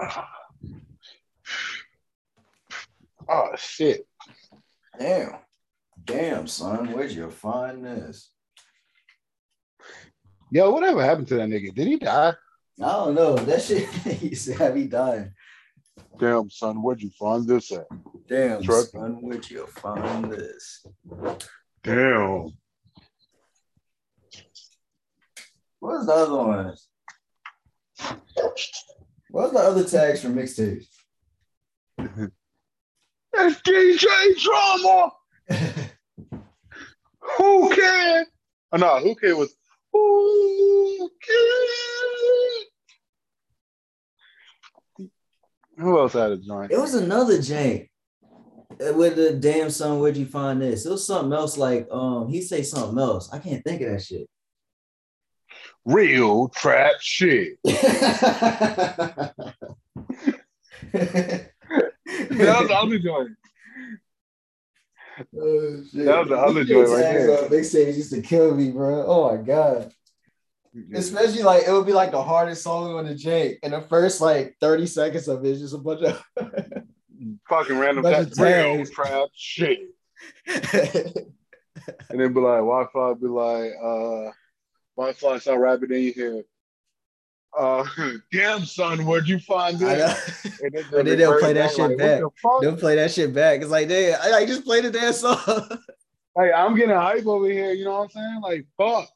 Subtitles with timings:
[3.28, 4.06] Oh shit.
[4.98, 5.32] Damn.
[6.04, 6.92] Damn, son.
[6.92, 8.30] Where'd you find this?
[10.52, 11.74] Yo, whatever happened to that nigga?
[11.74, 12.34] Did he die?
[12.82, 13.36] I don't know.
[13.36, 15.32] That shit he said have he dying.
[16.18, 17.86] Damn, son, where'd you find this at?
[18.28, 18.86] Damn, Truck.
[18.86, 20.86] son, where'd you find this?
[21.82, 22.48] Damn.
[25.78, 26.88] What's the other ones?
[29.30, 30.86] What's the other tags for mixtapes?
[33.32, 34.06] That's DJ
[34.42, 35.12] Drama.
[37.38, 38.26] Who can?
[38.72, 39.54] Oh, no, who can was
[39.92, 41.85] who can?
[45.78, 46.72] Who else had a joint?
[46.72, 47.88] It was another jank
[48.22, 50.00] uh, with the damn son.
[50.00, 50.86] Where'd you find this?
[50.86, 53.32] It was something else like um he say something else.
[53.32, 54.28] I can't think of that shit.
[55.84, 57.58] Real trap shit.
[62.38, 63.30] That was the other joint.
[65.38, 66.04] Oh, shit.
[66.04, 67.44] That was the other joint right there.
[67.44, 69.04] on Mixtapes used to kill me, bro.
[69.06, 69.92] Oh my god.
[70.94, 74.20] Especially like it would be like the hardest song on the jank, and the first
[74.20, 76.22] like 30 seconds of it is just a bunch of
[77.48, 79.80] Fucking random Bunch tag, of real trap shit.
[82.10, 84.30] And then be like, Wi-Fi be like, uh,
[84.96, 86.44] Wi-Fi start rapping in your head.
[87.56, 87.84] Uh,
[88.32, 90.44] damn son, where'd you find this?
[90.62, 92.20] And then, And then they'll play that shit like, back.
[92.20, 92.58] The?
[92.60, 93.60] They'll play that shit back.
[93.60, 95.38] It's like, damn, I, I just played the damn song.
[96.34, 97.72] Like, I'm getting hype over here.
[97.72, 98.40] You know what I'm saying?
[98.42, 99.08] Like, fuck.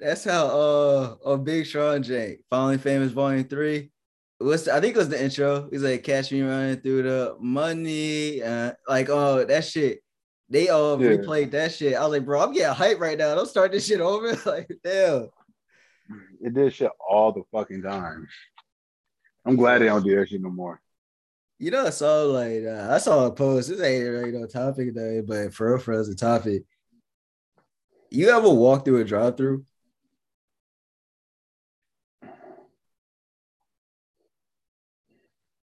[0.00, 3.90] That's how uh a Big Sean J, Finally Famous Volume 3.
[4.38, 5.68] What's I think it was the intro.
[5.70, 8.40] He's like, catch me running through the money.
[8.42, 10.00] Uh, like, oh, that shit.
[10.48, 11.10] They all Yeah.
[11.16, 11.94] replayed that shit.
[11.96, 13.34] I was like, bro, I'm getting hype right now.
[13.34, 14.34] Don't start this shit over.
[14.46, 15.28] like, damn.
[16.40, 18.28] It did shit all the fucking time.
[19.44, 20.80] I'm glad they don't do that shit no more.
[21.58, 23.68] You know, I saw like uh, I saw a post.
[23.68, 26.62] This ain't really no topic though, but for real, for us, a topic.
[28.10, 29.64] You ever walk through a drive-through?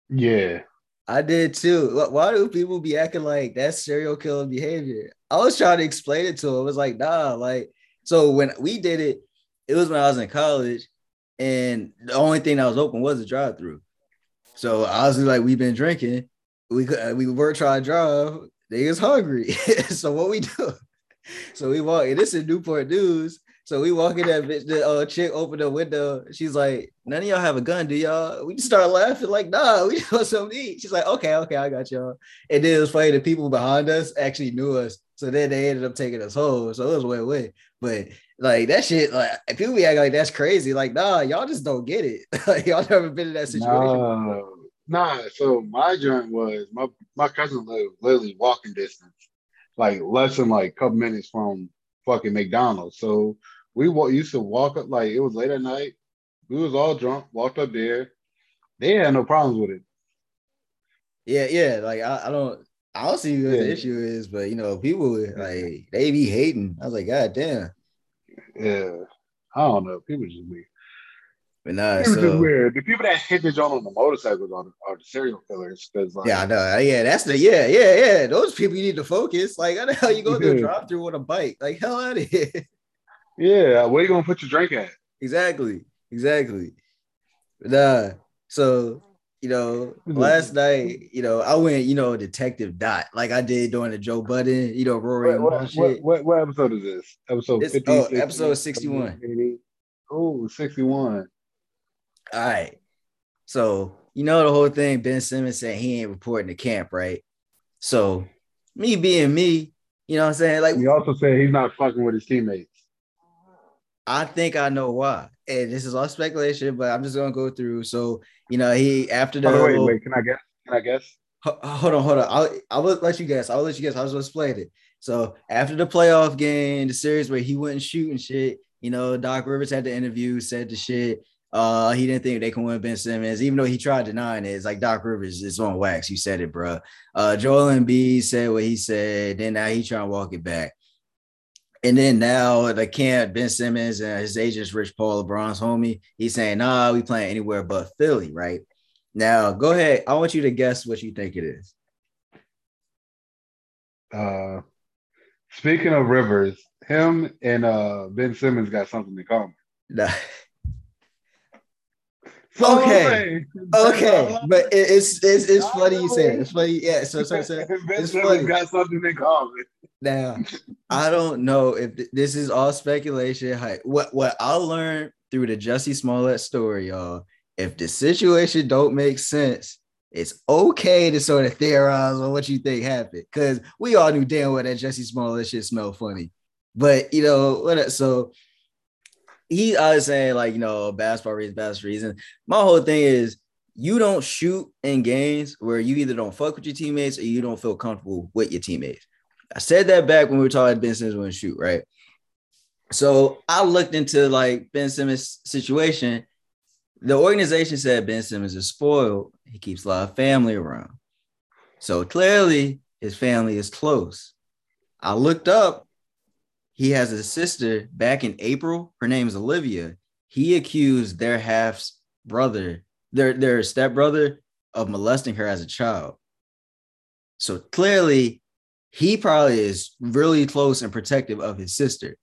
[0.09, 0.61] Yeah.
[1.07, 2.03] I did too.
[2.09, 5.11] Why do people be acting like that's serial killer behavior?
[5.29, 6.55] I was trying to explain it to him.
[6.55, 7.71] It was like, nah, like,
[8.03, 9.21] so when we did it,
[9.67, 10.88] it was when I was in college,
[11.38, 13.81] and the only thing that was open was a drive-through.
[14.55, 16.29] So I was like, we've been drinking.
[16.69, 18.39] We uh, we were trying to drive.
[18.69, 19.51] They was hungry.
[19.89, 20.73] so what we do?
[21.55, 23.39] So we walk, and this is Newport News.
[23.65, 26.23] So we walk in that bitch, the uh, chick opened the window.
[26.31, 28.45] She's like, none of y'all have a gun, do y'all?
[28.45, 30.81] We just start laughing, like, nah, we just want something to eat.
[30.81, 32.19] She's like, okay, okay, I got y'all.
[32.51, 34.99] And then it was funny, the people behind us actually knew us.
[35.15, 36.75] So then they ended up taking us home.
[36.75, 37.53] So it was way way.
[37.81, 41.65] But like that shit, like people be acting like that's crazy, like, nah, y'all just
[41.65, 42.21] don't get it.
[42.47, 44.43] like, y'all never been in that situation.
[44.87, 49.15] Nah, so my joint was my my cousin lived literally walking distance,
[49.75, 51.69] like less than like a couple minutes from
[52.05, 52.99] fucking McDonald's.
[52.99, 53.37] So
[53.75, 55.94] we used to walk up like it was late at night.
[56.50, 58.12] We was all drunk, walked up there.
[58.80, 59.81] They had no problems with it.
[61.25, 61.80] Yeah, yeah.
[61.84, 65.09] Like I, I don't I don't see what the issue is, but you know, people
[65.38, 66.78] like they be hating.
[66.81, 67.72] I was like, God damn.
[68.56, 68.91] Yeah,
[69.56, 70.00] I don't know.
[70.00, 70.66] People just weird.
[71.66, 72.75] But nah, People just weird.
[72.75, 76.16] The people that hit the joint on the motorcycles are, are the serial killers because
[76.16, 76.57] like yeah, I know.
[76.57, 78.28] Uh, yeah, that's the yeah, yeah, yeah.
[78.28, 79.57] Those people you need to focus.
[79.57, 80.62] Like, how the hell you go through a Yeah.
[80.62, 81.57] drive through with a bike?
[81.59, 82.52] Like, hell out of here.
[83.38, 84.90] Yeah, where you gonna put your drink at?
[85.22, 86.73] exactly, exactly.
[87.62, 88.09] Nah,
[88.47, 89.01] so
[89.41, 93.69] you know, last night, you know, I went, you know, detective dot like I did
[93.72, 95.79] during the Joe Budden, you know, Rory What, shit.
[95.79, 97.18] what, what, what episode is this?
[97.29, 99.19] Episode It's- 50, oh, 60, episode 61.
[99.22, 99.57] 70,
[100.09, 101.28] Oh, 61.
[102.33, 102.80] All right.
[103.45, 107.24] So, you know, the whole thing, Ben Simmons said he ain't reporting to camp, right?
[107.80, 108.27] So,
[108.75, 109.74] me being me,
[110.07, 110.62] you know what I'm saying?
[110.62, 112.75] Like, He also said he's not fucking with his teammates.
[114.07, 115.30] I think I know why.
[115.48, 117.84] And this is all speculation, but I'm just gonna go through.
[117.84, 120.40] So, you know, he after the the way, wait, can I guess?
[120.68, 121.18] Can I guess?
[121.44, 122.28] Hold on, hold on.
[122.28, 123.50] I'll I will let you guess.
[123.50, 123.96] I'll let you guess.
[123.96, 124.72] I was gonna explain it.
[125.00, 129.18] So after the playoff game, the series where he wouldn't shoot and shit, you know,
[129.18, 131.24] Doc Rivers had the interview, said the shit.
[131.54, 134.50] Uh, he didn't think they can win Ben Simmons, even though he tried denying it.
[134.50, 136.10] It's like Doc Rivers is on wax.
[136.10, 136.80] You said it, bro.
[137.13, 139.38] Uh, Joel Embiid said what he said.
[139.38, 140.74] Then now he trying to walk it back.
[141.85, 146.33] And then now the camp, Ben Simmons and his agent's Rich Paul, LeBron's homie, he's
[146.33, 148.61] saying, nah, we playing anywhere but Philly, right?
[149.13, 150.03] Now go ahead.
[150.07, 151.75] I want you to guess what you think it is.
[154.11, 154.61] Uh,
[155.51, 159.53] speaking of Rivers, him and uh, Ben Simmons got something in common.
[159.87, 160.09] Nah.
[162.62, 166.40] okay, okay, but it, it's it's it's funny you say it.
[166.40, 167.04] It's funny, yeah.
[167.04, 168.44] So so so it's funny.
[168.44, 169.66] got something in common.
[170.02, 170.38] Now,
[170.90, 173.57] I don't know if th- this is all speculation.
[173.84, 177.25] What what I learned through the Jussie Smollett story, y'all.
[177.57, 179.80] If the situation don't make sense,
[180.12, 184.25] it's okay to sort of theorize on what you think happened because we all knew
[184.25, 186.31] damn well that Jussie Smollett shit smelled funny.
[186.74, 187.92] But you know what?
[187.92, 188.31] So
[189.50, 192.15] he was saying like you know basketball reason, basketball reason.
[192.47, 193.38] My whole thing is
[193.75, 197.42] you don't shoot in games where you either don't fuck with your teammates or you
[197.42, 199.06] don't feel comfortable with your teammates.
[199.53, 201.83] I said that back when we were talking about Ben Simmons when shoot, right?
[202.92, 206.25] So I looked into like Ben Simmons' situation.
[207.01, 209.33] The organization said Ben Simmons is spoiled.
[209.45, 210.92] He keeps a lot of family around.
[211.80, 214.33] So clearly his family is close.
[215.01, 215.84] I looked up
[216.75, 218.94] he has a sister back in April.
[219.00, 219.95] Her name is Olivia.
[220.27, 221.89] He accused their half
[222.25, 224.42] brother, their their stepbrother,
[224.74, 226.16] of molesting her as a child.
[227.38, 228.42] So clearly,
[228.92, 232.18] he probably is really close and protective of his sister.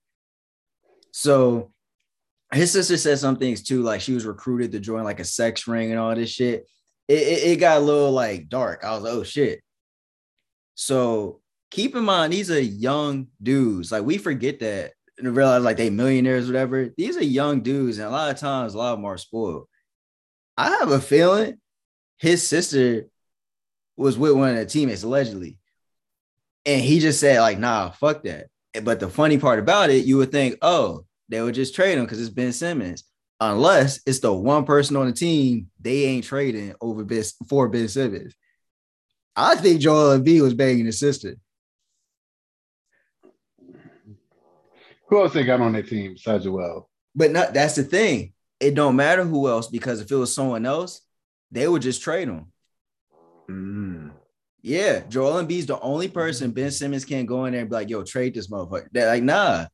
[1.11, 1.71] So
[2.51, 5.67] his sister said some things too, like she was recruited to join like a sex
[5.67, 6.65] ring and all this shit.
[7.07, 8.83] It, it, it got a little like dark.
[8.83, 9.61] I was like, oh shit.
[10.75, 11.41] So
[11.73, 13.91] keep in mind these are young dudes.
[13.91, 16.89] Like we forget that and realize like they millionaires, whatever.
[16.95, 19.67] These are young dudes, and a lot of times a lot of them are spoiled.
[20.55, 21.59] I have a feeling
[22.19, 23.07] his sister
[23.97, 25.57] was with one of the teammates allegedly,
[26.65, 28.47] and he just said like, "Nah, fuck that."
[28.83, 32.05] But the funny part about it, you would think, oh, they would just trade him
[32.05, 33.03] because it's Ben Simmons.
[33.39, 37.05] Unless it's the one person on the team they ain't trading over
[37.49, 38.35] for Ben Simmons.
[39.35, 41.35] I think Joel Embiid was banging his sister.
[45.13, 46.89] Who else they got on their team besides Joel?
[47.13, 48.33] But not that's the thing.
[48.59, 51.01] It don't matter who else because if it was someone else,
[51.51, 52.47] they would just trade him.
[53.47, 54.09] Mm.
[54.63, 57.91] Yeah, Joel Embiid's the only person Ben Simmons can't go in there and be like,
[57.91, 59.67] "Yo, trade this motherfucker." They're like, "Nah."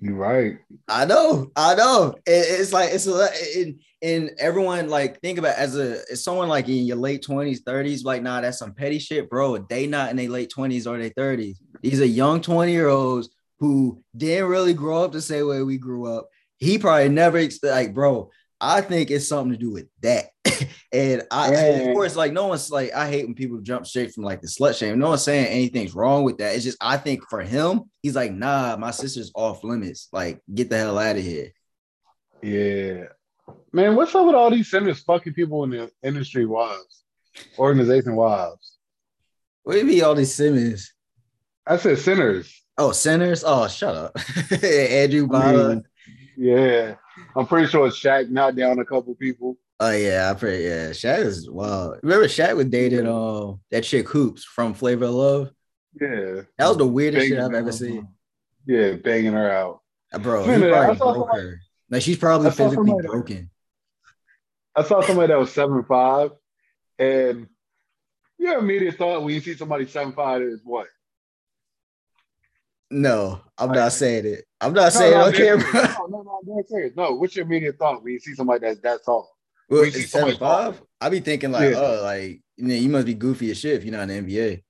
[0.00, 0.60] You're right.
[0.88, 1.50] I know.
[1.54, 2.14] I know.
[2.24, 3.28] It, it's like it's a
[3.58, 7.60] and, and everyone like think about as a as someone like in your late twenties,
[7.60, 9.58] thirties, like nah, that's some petty shit, bro.
[9.58, 11.60] They not in their late twenties or their thirties.
[11.82, 13.28] These are young 20 year olds
[13.58, 16.28] who didn't really grow up the same way we grew up.
[16.58, 18.30] He probably never like, bro.
[18.60, 20.30] I think it's something to do with that.
[20.92, 21.58] and I, yeah.
[21.60, 24.48] of course, like no one's like, I hate when people jump straight from like the
[24.48, 24.98] slut shame.
[24.98, 26.56] No one's saying anything's wrong with that.
[26.56, 30.08] It's just I think for him, he's like, nah, my sister's off limits.
[30.12, 31.52] Like, get the hell out of here.
[32.42, 33.04] Yeah.
[33.72, 37.04] Man, what's up with all these centers fucking people in the industry wives,
[37.58, 38.78] organization wives?
[39.62, 40.92] What do you mean all these Simmons?
[41.68, 42.62] I said sinners.
[42.78, 43.44] Oh, sinners.
[43.46, 44.18] Oh, shut up.
[44.62, 45.82] Andrew Bala.
[46.36, 46.94] yeah.
[47.36, 49.58] I'm pretty sure Shaq knocked down a couple people.
[49.80, 50.90] Oh yeah, I pretty yeah.
[50.90, 51.94] Shaq is wow.
[52.02, 55.50] Remember Shaq was dating uh that chick Hoopz from Flavor of Love?
[56.00, 56.42] Yeah.
[56.56, 58.08] That was the weirdest banging shit I've ever seen.
[58.66, 59.80] Yeah, banging her out.
[60.12, 61.60] Uh, bro, he probably broke somebody, her.
[61.90, 63.50] Like she's probably physically broken.
[64.74, 66.30] I saw somebody that was seven five,
[66.98, 67.46] and
[68.38, 70.86] your immediate thought when you see somebody seven five is what?
[72.90, 74.44] No, I'm not saying it.
[74.60, 75.96] I'm not no, saying no, on camera.
[75.98, 76.96] No, no, no, I'm serious.
[76.96, 79.30] No, what's your immediate thought when you see somebody that's that tall?
[79.68, 80.80] Well, you seven five.
[81.00, 81.78] I be thinking like, yeah.
[81.78, 84.34] oh, like you, know, you must be goofy as shit if you're not in the
[84.34, 84.62] NBA.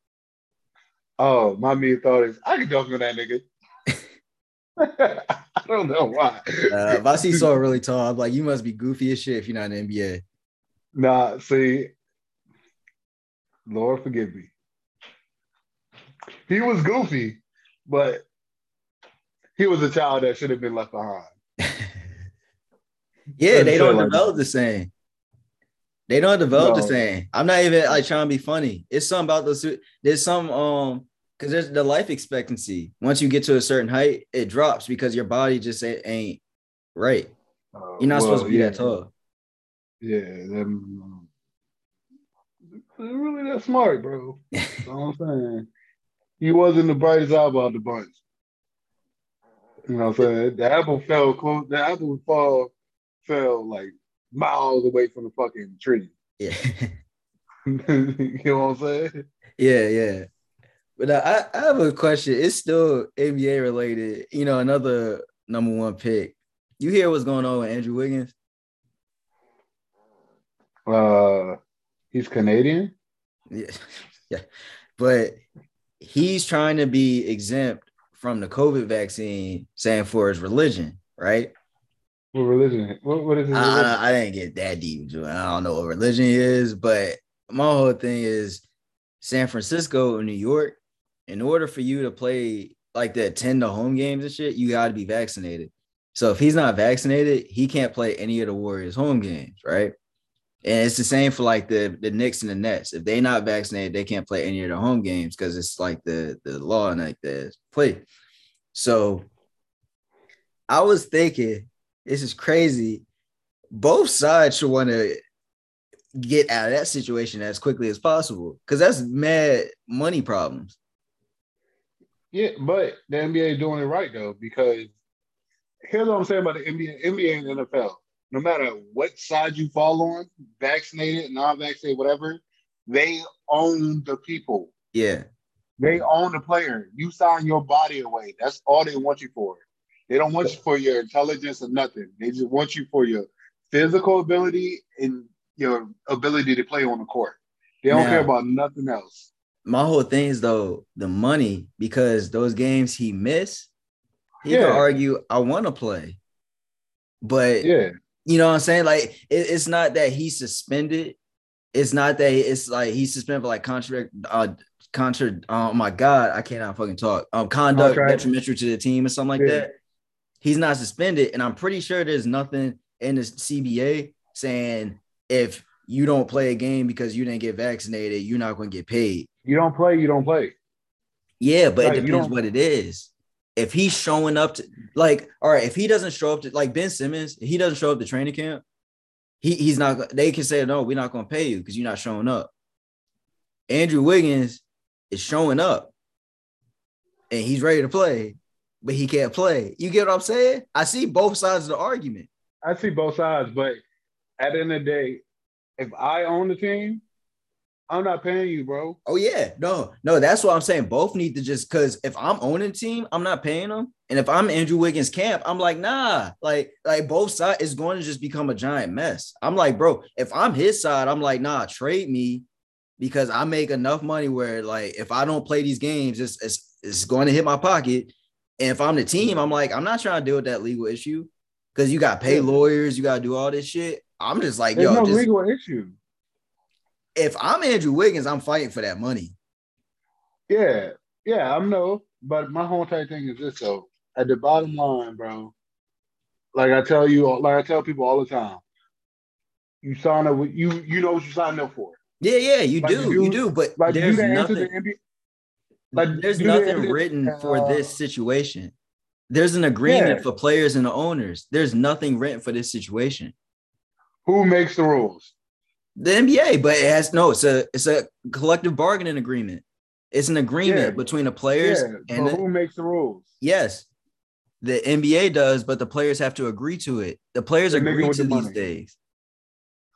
[1.21, 3.41] Oh, my immediate thought is I can dunk on that nigga.
[5.57, 6.41] I don't know why.
[6.73, 9.37] Uh, if I see someone really tall, I'm like, you must be goofy as shit
[9.37, 10.23] if you're not in the NBA.
[10.95, 11.89] Nah, see,
[13.67, 14.45] Lord forgive me.
[16.49, 17.39] He was goofy,
[17.89, 18.27] but
[19.57, 21.25] he was a child that should have been left behind.
[23.37, 24.93] yeah, they don't develop the same.
[26.09, 26.83] They don't develop no.
[26.83, 27.29] the same.
[27.33, 28.87] I'm not even like trying to be funny.
[28.91, 29.67] It's something about those.
[30.03, 31.07] There's some um
[31.39, 32.93] because there's the life expectancy.
[33.01, 36.41] Once you get to a certain height, it drops because your body just ain't
[36.95, 37.29] right.
[37.75, 38.71] Uh, You're not well, supposed to be yeah.
[38.71, 39.13] that tall.
[40.01, 41.29] Yeah, them,
[42.99, 44.39] they're really that smart, bro.
[44.53, 45.69] That's all I'm saying
[46.39, 48.15] he wasn't the brightest apple of the bunch.
[49.89, 50.57] You know what I'm saying?
[50.57, 51.67] The apple fell close.
[51.69, 52.73] The apple fall
[53.27, 53.93] fell like
[54.33, 56.11] miles away from the fucking tree.
[56.39, 56.55] Yeah.
[57.67, 59.25] you know what I'm saying?
[59.57, 60.25] Yeah, yeah.
[60.99, 62.35] But I, I have a question.
[62.35, 64.27] It's still NBA related.
[64.33, 66.37] You know, another number one pick.
[66.79, 68.33] You hear what's going on with Andrew Wiggins?
[70.87, 71.57] Uh,
[72.11, 72.95] he's Canadian.
[73.51, 73.71] Yeah,
[74.31, 74.41] yeah,
[74.97, 75.35] but
[76.01, 81.53] he's trying to be exempt from the COVID vaccine, saying for his religion, right?
[82.33, 82.99] What religion?
[83.03, 83.87] What, what is his I, religion?
[83.87, 85.09] I, I didn't get that deep.
[85.15, 87.17] I don't know what religion he is, but
[87.51, 88.63] my whole thing is
[89.21, 90.75] San Francisco and New York.
[91.27, 94.71] In order for you to play like the attend the home games and shit, you
[94.71, 95.71] got to be vaccinated.
[96.15, 99.93] So if he's not vaccinated, he can't play any of the Warriors home games, right?
[100.65, 102.93] And it's the same for like the the Knicks and the Nets.
[102.93, 106.03] If they not vaccinated, they can't play any of the home games because it's like
[106.05, 108.03] the the law and like the play.
[108.73, 109.25] So
[110.69, 111.69] I was thinking,
[112.05, 113.03] this is crazy.
[113.71, 115.17] Both sides should want to
[116.19, 120.77] get out of that situation as quickly as possible because that's mad money problems.
[122.33, 124.87] Yeah, but the NBA is doing it right though, because
[125.83, 127.95] here's what I'm saying about the NBA, NBA and NFL.
[128.31, 130.27] No matter what side you fall on,
[130.61, 132.39] vaccinated, non-vaccinated, whatever,
[132.87, 134.71] they own the people.
[134.93, 135.25] Yeah.
[135.79, 136.91] They own the player.
[136.95, 138.35] You sign your body away.
[138.39, 139.57] That's all they want you for.
[140.09, 142.11] They don't want you for your intelligence or nothing.
[142.19, 143.27] They just want you for your
[143.71, 145.25] physical ability and
[145.57, 147.35] your ability to play on the court.
[147.83, 149.33] They don't Now- care about nothing else.
[149.65, 153.69] My whole thing is though the money because those games he missed,
[154.45, 154.59] he Yeah.
[154.65, 156.19] could argue I want to play,
[157.21, 157.91] but Yeah.
[158.29, 158.85] You know what I'm saying?
[158.85, 161.15] Like it, it's not that he's suspended.
[161.73, 164.49] It's not that it's like he's suspended for like contract uh
[164.93, 167.27] contra oh my god, I cannot fucking talk.
[167.33, 168.11] Um conduct Contract.
[168.11, 169.61] detrimental to the team or something like Yeah.
[169.61, 169.71] that.
[170.41, 176.05] He's not suspended, and I'm pretty sure there's nothing in the CBA saying if you
[176.05, 179.27] don't play a game because you didn't get vaccinated, you're not going to get paid.
[179.45, 180.53] You don't play, you don't play.
[181.41, 183.09] Yeah, but Like, it depends what it is.
[183.59, 186.73] If he's showing up to like, all right, if he doesn't show up to like
[186.73, 188.63] Ben Simmons, he doesn't show up to training camp,
[189.41, 190.11] he he's not.
[190.11, 192.51] They can say no, we're not going to pay you because you're not showing up.
[193.69, 194.63] Andrew Wiggins
[195.11, 195.93] is showing up,
[197.31, 198.37] and he's ready to play,
[198.83, 199.75] but he can't play.
[199.79, 200.63] You get what I'm saying?
[200.75, 202.29] I see both sides of the argument.
[202.65, 203.73] I see both sides, but
[204.39, 205.19] at the end of the day,
[205.79, 207.03] if I own the team,
[207.91, 208.99] I'm not paying you, bro.
[209.07, 210.87] Oh yeah, no, no, that's what I'm saying.
[210.87, 214.19] Both need to just because if I'm owning the team, I'm not paying them, and
[214.19, 218.05] if I'm Andrew Wiggins' camp, I'm like, nah, like, like both sides is going to
[218.05, 219.33] just become a giant mess.
[219.43, 222.43] I'm like, bro, if I'm his side, I'm like, nah, trade me
[222.99, 226.77] because I make enough money where like if I don't play these games, it's it's,
[226.83, 228.13] it's going to hit my pocket.
[228.59, 230.87] And if I'm the team, I'm like, I'm not trying to deal with that legal
[230.87, 231.27] issue
[231.75, 234.03] because you got to pay lawyers, you got to do all this shit.
[234.19, 235.91] I'm just like, There's yo, no just, legal issue.
[237.19, 239.35] If I'm Andrew Wiggins, I'm fighting for that money.
[240.49, 240.91] Yeah,
[241.27, 243.89] yeah, I'm no, but my whole entire thing is this though.
[244.17, 245.55] At the bottom line, bro,
[246.55, 248.59] like I tell you, like I tell people all the time,
[249.83, 251.93] you sign up with you, you know what you signed up for.
[252.21, 254.55] Yeah, yeah, you Like, do, you- you do, but Like there's you nothing.
[254.57, 254.95] the NBA.
[255.93, 258.73] like, there's nothing answer- written for uh, this situation.
[259.31, 260.23] There's an agreement Yeah.
[260.23, 261.47] for players and the owners.
[261.53, 263.35] There's nothing written for this situation.
[264.27, 265.35] Who makes the rules?
[266.01, 267.31] The NBA, but it has no.
[267.33, 269.65] It's a it's a collective bargaining agreement.
[270.11, 270.91] It's an agreement Yeah.
[270.91, 273.25] between the players Yeah, and the, who makes the rules?
[273.41, 273.87] yes,
[274.63, 277.19] the NBA does, but the players have to agree to it.
[277.35, 278.55] The players The nigga agree to the these money.
[278.55, 278.97] days.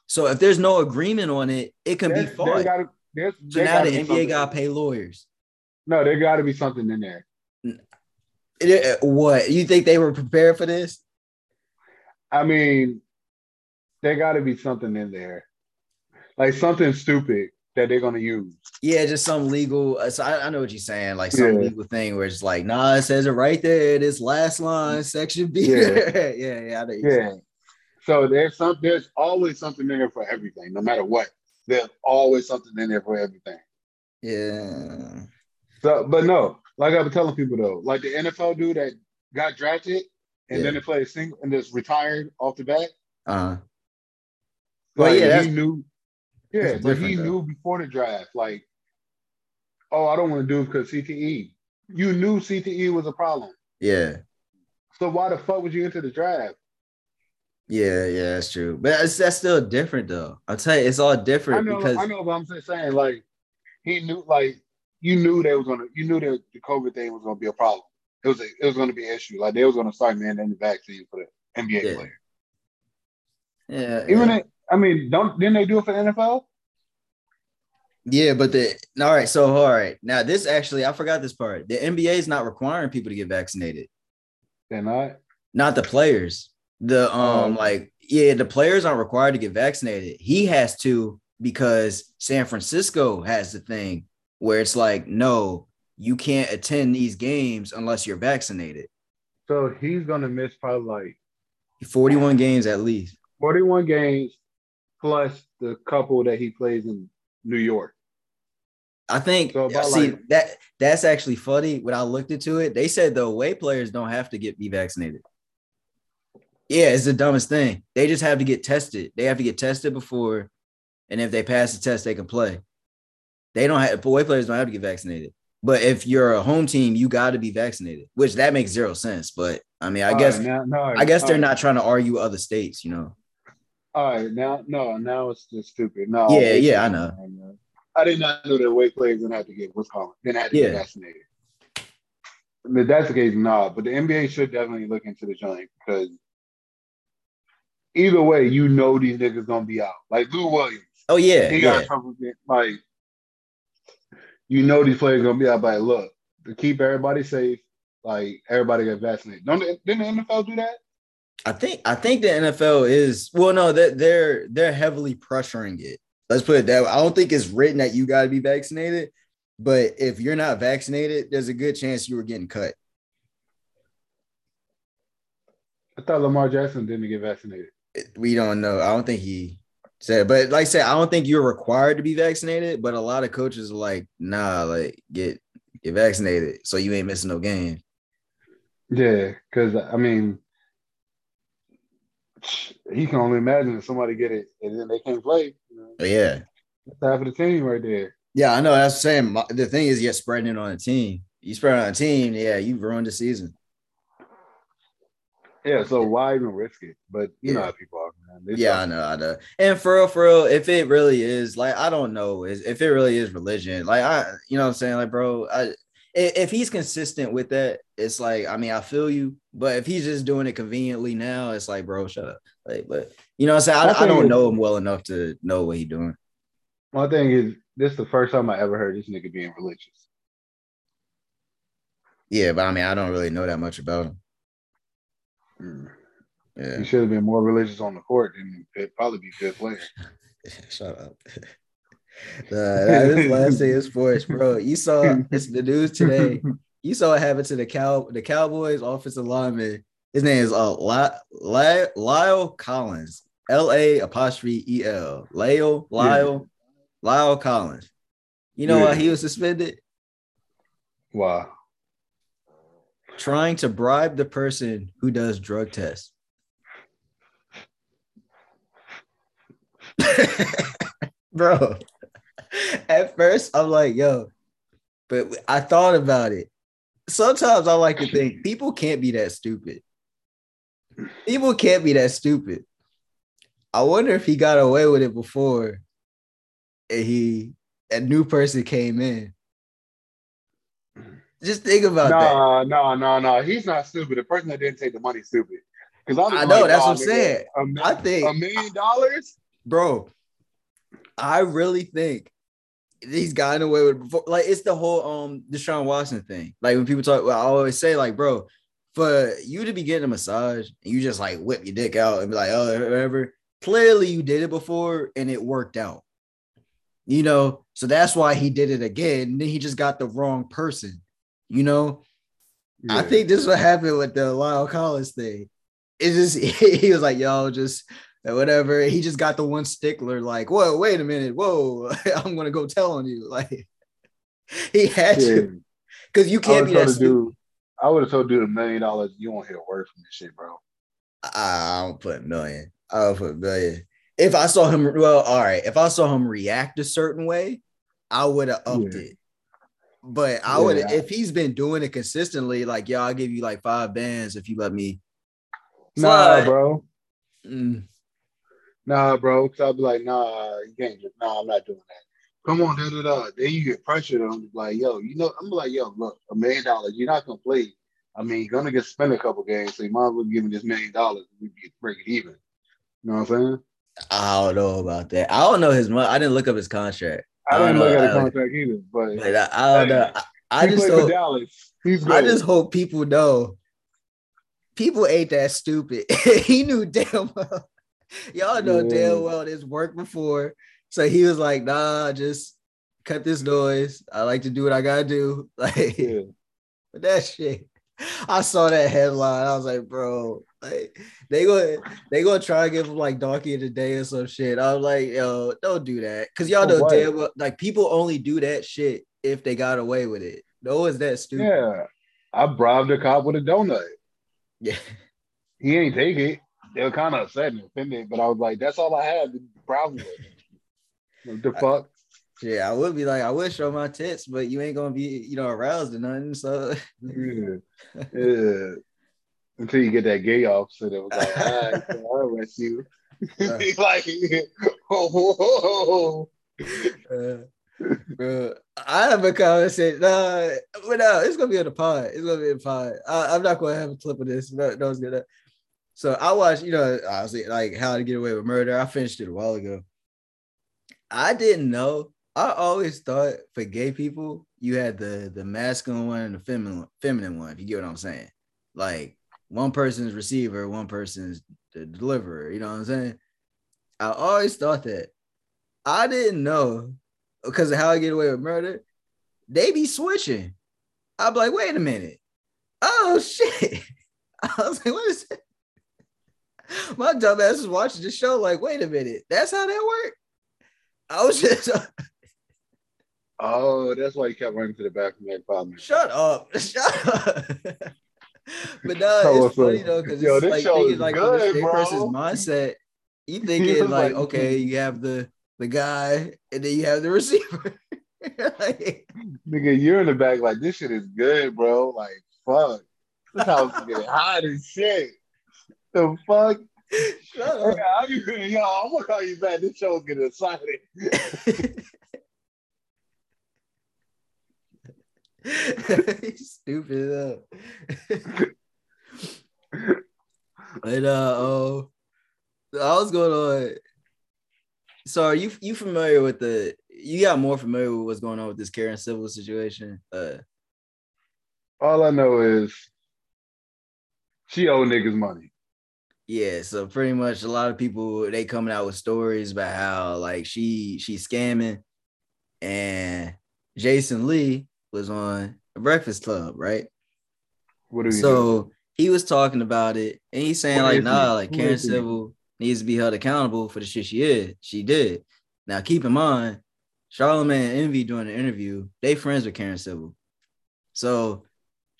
[0.08, 2.64] So if there's no agreement on it, it can be There's- there fought.
[2.64, 5.26] gotta- there's- so there now the NBA got to pay lawyers.
[5.86, 7.26] No, there got to be something in there.
[8.60, 11.02] It- what you think they were prepared for this?
[12.30, 13.00] I mean,
[14.02, 15.44] there got to be something in there,
[16.42, 18.52] like something stupid that they're gonna use.
[18.82, 19.96] Yeah, just some legal.
[19.98, 21.60] uh, So I, I know what you're saying, like some Yeah.
[21.68, 23.98] legal thing where it's like, nah, it says it right there.
[24.00, 25.60] This last line, section B.
[25.70, 25.78] Yeah.
[25.78, 26.82] Yeah, yeah, yeah.
[26.82, 27.28] I know you're Yeah.
[27.28, 27.42] saying.
[28.04, 28.76] So there's some.
[28.82, 31.30] There's always something in there for everything, no matter what.
[31.68, 33.58] There's always something in there for everything.
[34.20, 35.20] Yeah.
[35.80, 38.92] So, but no, like I've been telling people though, like the NFL dude that
[39.32, 40.02] got drafted
[40.50, 40.64] and Yeah.
[40.64, 42.88] then they played a single and just retired off the bat.
[43.26, 43.56] Uh.
[44.96, 45.84] Well, Like, yeah, he knew.
[46.52, 47.22] Yeah, but he though.
[47.22, 48.66] knew before the draft, like,
[49.90, 51.52] oh, I don't want to do it because CTE.
[51.88, 53.50] You knew CTE was a problem.
[53.80, 54.18] Yeah.
[54.98, 56.54] So why the fuck would you enter the draft?
[57.68, 58.76] Yeah, yeah, that's true.
[58.80, 60.38] But that's still different though.
[60.46, 61.66] I'll tell you, it's all different.
[61.66, 63.24] I know, because I know, but I'm just saying, like,
[63.82, 64.56] he knew, like,
[65.00, 67.52] you knew they was gonna, you knew that the COVID thing was gonna be a
[67.52, 67.82] problem.
[68.24, 69.40] It was, a, it was gonna be an issue.
[69.40, 71.94] Like they was gonna start mandating the vaccine for the NBA Yeah.
[71.94, 72.12] players.
[73.68, 74.40] yeah, Even yeah.
[74.72, 76.42] I mean, don't didn't they do it for the NFL?
[78.04, 79.96] Yeah, but the all right, so all right.
[80.02, 81.68] Now this actually I forgot this part.
[81.68, 83.86] The NBA is not requiring people to get vaccinated.
[84.70, 85.18] They're not.
[85.54, 86.50] Not the players.
[86.80, 87.56] The um Oh.
[87.58, 90.16] like yeah, the players aren't required to get vaccinated.
[90.20, 94.06] He has to because San Francisco has the thing
[94.38, 98.86] where it's like no, you can't attend these games unless you're vaccinated.
[99.46, 100.88] So he's gonna miss probably
[101.84, 103.16] like 41 games at least.
[103.40, 104.36] 41 games
[105.02, 107.10] plus the couple that he plays in
[107.44, 107.92] New York.
[109.08, 111.80] I think So see like- that that's actually funny.
[111.80, 114.70] When I looked into it, they said the away players don't have to get be
[114.70, 115.20] vaccinated.
[116.68, 117.82] Yeah, it's the dumbest thing.
[117.94, 119.12] They just have to get tested.
[119.14, 120.48] They have to get tested before,
[121.10, 122.60] and if they pass the test, they can play.
[123.54, 125.34] They don't have away players don't have to get vaccinated.
[125.62, 128.94] But if you're a home team, you got to be vaccinated, which that makes zero
[128.94, 129.30] sense.
[129.32, 131.40] But I mean, I All guess right, now, no, I guess they're right.
[131.40, 133.16] not trying to argue other states, you know.
[133.94, 136.08] All right, now no, now it's just stupid.
[136.08, 137.12] No, Yeah, yeah, I know.
[137.94, 140.50] I did not know that away players didn't have to get what's called didn't have
[140.50, 140.68] to Yeah.
[140.68, 141.22] get vaccinated.
[142.64, 143.68] If that's the case, nah.
[143.68, 146.08] But the NBA should definitely look into the joint because
[147.94, 149.92] either way, you know these niggas gonna be out.
[150.10, 151.80] Like Lou Williams, Oh yeah, he yeah.
[151.80, 152.76] got trouble with like
[154.48, 155.60] you know these players gonna be out.
[155.60, 156.12] But look,
[156.46, 157.58] to keep everybody safe,
[158.04, 159.44] like everybody get vaccinated.
[159.44, 160.76] Don't didn't the NFL do that?
[161.44, 165.98] I think I think the NFL is well, no, they're they're they're heavily pressuring it.
[166.30, 166.88] Let's put it that way.
[166.88, 169.10] I don't think it's written that you got to be vaccinated,
[169.58, 172.74] but if you're not vaccinated, there's a good chance you were getting cut.
[175.98, 177.66] I thought Lamar Jackson didn't get vaccinated.
[178.16, 178.80] We don't know.
[178.80, 179.58] I don't think he
[180.00, 182.80] said, but like I said, I don't think you're required to be vaccinated.
[182.80, 185.40] But a lot of coaches are like, nah, like get
[185.82, 187.82] get vaccinated so you ain't missing no game.
[188.90, 190.38] Yeah, because I mean,
[192.92, 195.54] he can only imagine if somebody get it and then they can't play.
[195.70, 196.40] You know, yeah,
[196.86, 198.14] that's half of the team right there.
[198.34, 198.72] yeah, I know.
[198.72, 199.36] That's I'm saying.
[199.50, 201.22] The thing is, you're spreading it on a team.
[201.40, 203.54] You spread it on a team, yeah, you ruined the season.
[205.64, 206.96] Yeah, so why even risk it?
[207.10, 207.66] But you know Yeah.
[207.66, 208.10] how people are,
[208.56, 209.36] Yeah, I know, I know.
[209.58, 212.82] And for real, for real, if it really is like, I don't know, is if
[212.82, 215.74] it really is religion, like I, you know, what I'm saying, like, bro, i-
[216.14, 220.04] if he's consistent with that, it's like, I mean, I feel you, but if he's
[220.04, 222.38] just doing it conveniently now, it's like, bro, shut up.
[222.66, 225.02] Like, but you know, what I'm saying, I, I don't is- know him well enough
[225.04, 226.14] to know what he's doing.
[226.92, 229.88] My thing is, this is the first time I ever heard this nigga being religious.
[232.28, 234.16] Yeah, but I mean, I don't really know that much about him.
[235.60, 235.88] Mm.
[236.56, 239.40] Yeah, He should have been more religious on the court, and it'd probably be a
[239.40, 239.78] good player.
[240.68, 241.14] shut up.
[242.50, 244.58] Nah, nah, this last day of sports, bro.
[244.58, 246.42] You saw it's the news today.
[246.82, 249.84] You saw what happened to the cow the Cowboys offensive lineman.
[250.12, 253.22] His name is uh Ly- Ly- La'el Collins.
[253.48, 255.28] L A apostrophe E L.
[255.32, 256.48] Lyle Lyle
[257.04, 257.90] La'el Collins.
[258.54, 259.80] You know why he was suspended?
[261.12, 261.50] Wow.
[263.16, 266.12] Trying to bribe the person who does drug tests.
[271.32, 271.78] Bro,
[272.88, 274.28] at first I'm like, yo,
[275.08, 276.51] but I thought about it.
[277.12, 279.82] Sometimes I like to think people can't be that stupid.
[281.26, 282.64] People can't be that stupid.
[283.72, 285.80] I wonder if he got away with it before
[286.90, 287.52] and he
[287.90, 289.34] a new person came in.
[291.42, 292.32] Just think about that.
[292.32, 293.42] No, no, no, no.
[293.42, 294.16] He's not stupid.
[294.18, 295.58] The person that didn't take the money is stupid.
[296.06, 297.44] Because I know, that's what I'm saying.
[297.82, 299.36] I think- a million dollars.
[299.66, 300.08] bro.
[301.18, 302.31] I really think
[303.08, 304.24] he's gotten away with it before.
[304.26, 306.54] Like it's the whole um Deshaun Watson thing.
[306.62, 308.46] Like when people talk, well, I always say, like, bro,
[308.94, 312.20] for you to be getting a massage and you just like whip your dick out
[312.20, 313.34] and be like, oh, whatever.
[313.62, 316.02] Clearly, you did it before and it worked out.
[317.06, 319.30] You know, so that's why he did it again.
[319.30, 321.02] And then he just got the wrong person.
[321.48, 322.04] You know,
[322.88, 325.48] I think this is what happened with the La'el Collins thing.
[325.98, 326.38] It's just
[326.82, 327.84] he was like, yo, just
[328.28, 328.82] uh, whatever.
[328.82, 332.66] He just got the one stickler, like, whoa, wait a minute, whoa, I'm gonna go
[332.66, 333.28] tell on you.
[333.30, 333.66] Like
[334.72, 335.26] he had Yeah.
[335.36, 335.60] to,
[336.12, 337.04] because you can't be that stupid.
[337.06, 337.34] dude.
[337.82, 339.12] I would have told dude a million dollars.
[339.16, 340.56] You won't hear a word from this shit, bro.
[341.22, 342.70] I don't put a million.
[342.90, 343.82] I don't put a million.
[344.18, 345.64] If I saw him, well, all right.
[345.64, 347.60] If I saw him react a certain way,
[348.10, 349.00] I would have upped Yeah.
[349.00, 349.18] it.
[350.04, 350.92] But I would, Yeah.
[350.92, 354.48] if he's been doing it consistently, like, yo, I'll give you like five bands if
[354.48, 355.00] you let me.
[355.96, 356.84] Nah, bro.
[357.46, 357.84] Mm.
[358.86, 359.48] Nah, bro.
[359.48, 361.00] Cause I'll be like, nah, you can't.
[361.00, 362.46] Just, nah, I'm not doing that.
[362.46, 363.30] Come on, da da da.
[363.36, 364.48] Then you get pressured on.
[364.52, 366.94] Like, yo, you know, I'm like, yo, look, a million dollars.
[366.96, 367.72] You're not gonna play.
[368.16, 370.44] I mean, you're gonna get spent a couple games, so you might as well give
[370.44, 371.26] me this million dollars.
[371.30, 372.34] and We get break it even.
[373.04, 373.58] You know what I'm saying?
[374.10, 375.32] I don't know about that.
[375.32, 376.08] I don't know his money.
[376.08, 377.24] I didn't look up his contract.
[377.50, 380.12] I, didn't don't look know, at the contract either, but But I, I don't know.
[380.14, 381.72] I, I he just hope, Dallas.
[382.06, 383.58] I just hope people know.
[384.74, 386.10] People ain't that stupid.
[386.44, 387.68] he knew damn well.
[388.34, 388.88] Y'all know Yeah.
[388.88, 390.54] damn well this worked before.
[390.90, 392.56] So he was like, nah, just
[393.04, 394.02] cut this noise.
[394.12, 395.48] I like to do what I gotta do.
[395.58, 396.22] Like yeah.
[396.92, 397.66] But that shit,
[398.28, 399.46] I saw that headline.
[399.46, 400.98] I was like, bro, like
[401.30, 401.78] they go
[402.10, 404.58] they gonna try to give him like donkey of the day or some shit.
[404.58, 406.28] I was like, yo, don't do that.
[406.36, 406.90] Cause y'all know what?
[406.90, 410.44] damn well, like people only do that shit if they got away with it.
[410.62, 411.44] No one's that stupid.
[411.46, 411.84] yeah.
[412.34, 413.82] I bribed a cop with a donut.
[414.60, 414.76] Yeah.
[415.58, 416.40] He ain't take it.
[416.74, 419.32] They were kind of upset and offended, but I was like, that's all I had.
[419.32, 420.02] The problem
[421.26, 421.88] with the fuck?
[422.42, 425.02] Yeah, I would be like, I would show my tits, but you ain't gonna be,
[425.02, 426.34] you know, aroused or nothing.
[426.34, 427.56] So Yeah.
[428.12, 428.74] yeah.
[429.58, 432.84] Until you get that gay officer that was like, all right, so I'll arrest you.
[433.40, 433.58] Uh.
[433.58, 434.04] He's like,
[434.90, 436.28] oh, whoa,
[437.10, 437.84] uh,
[438.16, 438.54] bro,
[438.86, 440.00] I have a conversation.
[440.00, 440.48] Nah,
[440.88, 442.06] but no, it's gonna be on the pod.
[442.06, 442.94] It's gonna be in the pod.
[443.06, 444.52] I, I'm not gonna have a clip of this.
[444.52, 445.24] No, no one's gonna.
[446.02, 448.76] So I watched, you know, was like How to Get Away with Murder.
[448.76, 449.84] I finished it a while ago.
[451.08, 452.10] I didn't know.
[452.34, 456.88] I always thought for gay people, you had the the masculine one and the feminine
[457.00, 457.52] feminine one.
[457.52, 458.28] If you get what I'm saying,
[458.74, 461.40] like one person's receiver, one person's
[461.72, 462.50] the deliverer.
[462.50, 463.18] You know what I'm saying?
[464.00, 465.10] I always thought that.
[465.86, 466.94] I didn't know
[467.44, 468.82] because of how I get away with murder.
[469.48, 470.54] They be switching.
[471.16, 472.18] I'm like, wait a minute.
[472.82, 473.84] Oh shit.
[474.42, 475.42] I was like, what is that?
[476.96, 480.16] My dumbass was watching the show, like, wait a minute, that's how that worked.
[481.10, 481.68] I was just
[483.40, 485.80] Oh, that's why he kept running to the back of that apartment.
[485.80, 487.44] shut up, shut up.
[488.84, 492.74] but no, it's so- funny though, because it's like thinking like good, the person's mindset.
[493.26, 497.10] You thinking like, like- okay, you have the the guy, and then you have the
[497.10, 497.74] receiver.
[498.38, 499.06] like,
[499.48, 501.90] Nigga, you're in the back like this shit is good, bro.
[501.90, 502.80] Like, fuck.
[503.34, 505.10] This house is getting hot as shit.
[505.92, 506.58] The fuck?
[507.22, 507.76] shut up.
[508.00, 509.60] I'm, yo, I'm gonna call you back.
[509.60, 510.80] This show's getting excited.
[516.36, 517.44] Stupid up.
[520.82, 521.90] but uh oh,
[522.74, 523.74] I was going on.
[525.06, 526.76] So are you you familiar with the?
[526.88, 530.00] You got more familiar with what's going on with this Karen Civil situation?
[530.12, 530.34] Uh,
[531.80, 532.74] All I know is
[534.46, 535.51] she owe niggas money.
[536.32, 536.62] Yeah.
[536.62, 540.46] So pretty much a lot of people they coming out with stories about how like
[540.46, 541.82] she she's scamming,
[542.62, 543.34] and
[543.76, 546.86] Jason Lee was on a Breakfast Club, right?
[547.88, 548.20] What do you do?
[548.20, 551.78] So he was talking about it, and he's saying Who like, nah, like Who Karen?
[551.78, 554.54] Civil needs to be held accountable for the shit she is.
[554.60, 555.24] She did.
[555.66, 556.60] Now keep in mind,
[557.12, 560.14] Charlamagne and Envy during the interview, they friends with Karen Civil.
[560.94, 561.44] So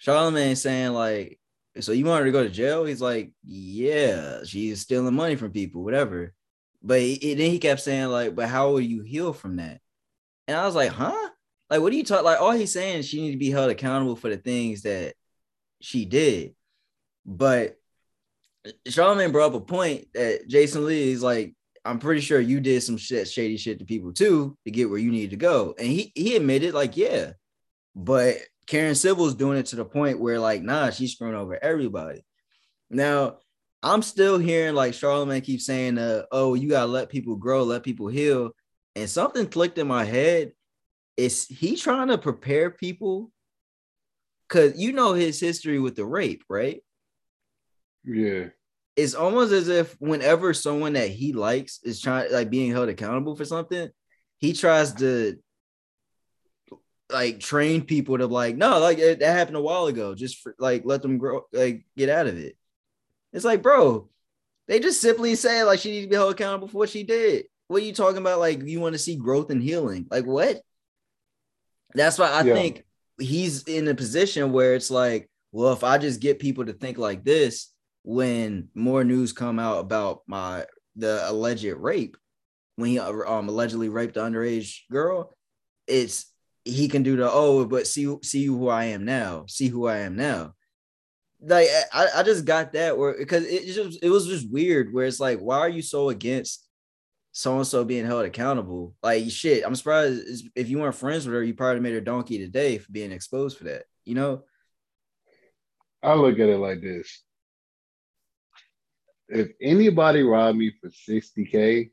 [0.02, 1.38] Charlamagne saying like,
[1.80, 2.84] so you want her to go to jail?
[2.84, 6.34] He's like, yeah, she's stealing money from people, whatever.
[6.82, 9.80] But he- then he kept saying like, but how will you heal from that?
[10.48, 11.30] And I was like, huh?
[11.70, 12.24] Like, what are you talking?
[12.24, 15.14] Like, all he's saying is she need to be held accountable for the things that
[15.80, 16.54] she did.
[17.24, 17.76] But
[18.88, 21.54] Charlamagne brought up a point that Jason Lee is like,
[21.84, 24.98] I'm pretty sure you did some shit, shady shit to people too to get where
[24.98, 25.74] you need to go.
[25.78, 27.32] And he he admitted, like, yeah,
[27.96, 28.36] but
[28.72, 32.24] Karen Civil's doing it to the point where, like, nah, she's screwing over everybody.
[32.88, 33.36] Now,
[33.82, 37.82] I'm still hearing like Charlamagne keeps saying, uh, oh, you gotta let people grow, let
[37.82, 38.52] people heal.
[38.96, 40.52] And something clicked in my head.
[41.18, 43.30] Is he trying to prepare people?
[44.48, 46.80] Cause you know his history with the rape, right?
[48.06, 48.46] yeah.
[48.96, 53.36] it's almost as if whenever someone that he likes is trying like being held accountable
[53.36, 53.90] for something,
[54.38, 55.36] he tries to
[57.12, 60.14] like train people to like, no, like it, that happened a while ago.
[60.14, 62.56] Just for, like let them grow, like get out of it.
[63.32, 64.08] It's like, bro,
[64.68, 67.46] they just simply say like she needs to be held accountable for what she did.
[67.68, 68.40] What are you talking about?
[68.40, 70.06] Like you want to see growth and healing?
[70.10, 70.60] Like what?
[71.94, 72.54] That's why I Yeah.
[72.54, 72.84] think
[73.18, 76.98] he's in a position where it's like, well, if I just get people to think
[76.98, 77.72] like this,
[78.04, 82.16] when more news come out about my the alleged rape,
[82.76, 85.36] when he um allegedly raped the underage girl,
[85.86, 86.31] it's
[86.64, 89.98] he can do the oh, but see see who I am now, see who I
[89.98, 90.54] am now.
[91.40, 95.06] Like I, I just got that where because it just it was just weird where
[95.06, 96.66] it's like, why are you so against
[97.32, 98.94] so and so being held accountable?
[99.02, 102.38] Like shit, I'm surprised if you weren't friends with her, you probably made her donkey
[102.38, 103.84] today for being exposed for that.
[104.04, 104.44] You know?
[106.02, 107.22] I look at it like this.
[109.28, 111.90] If anybody robbed me for 60K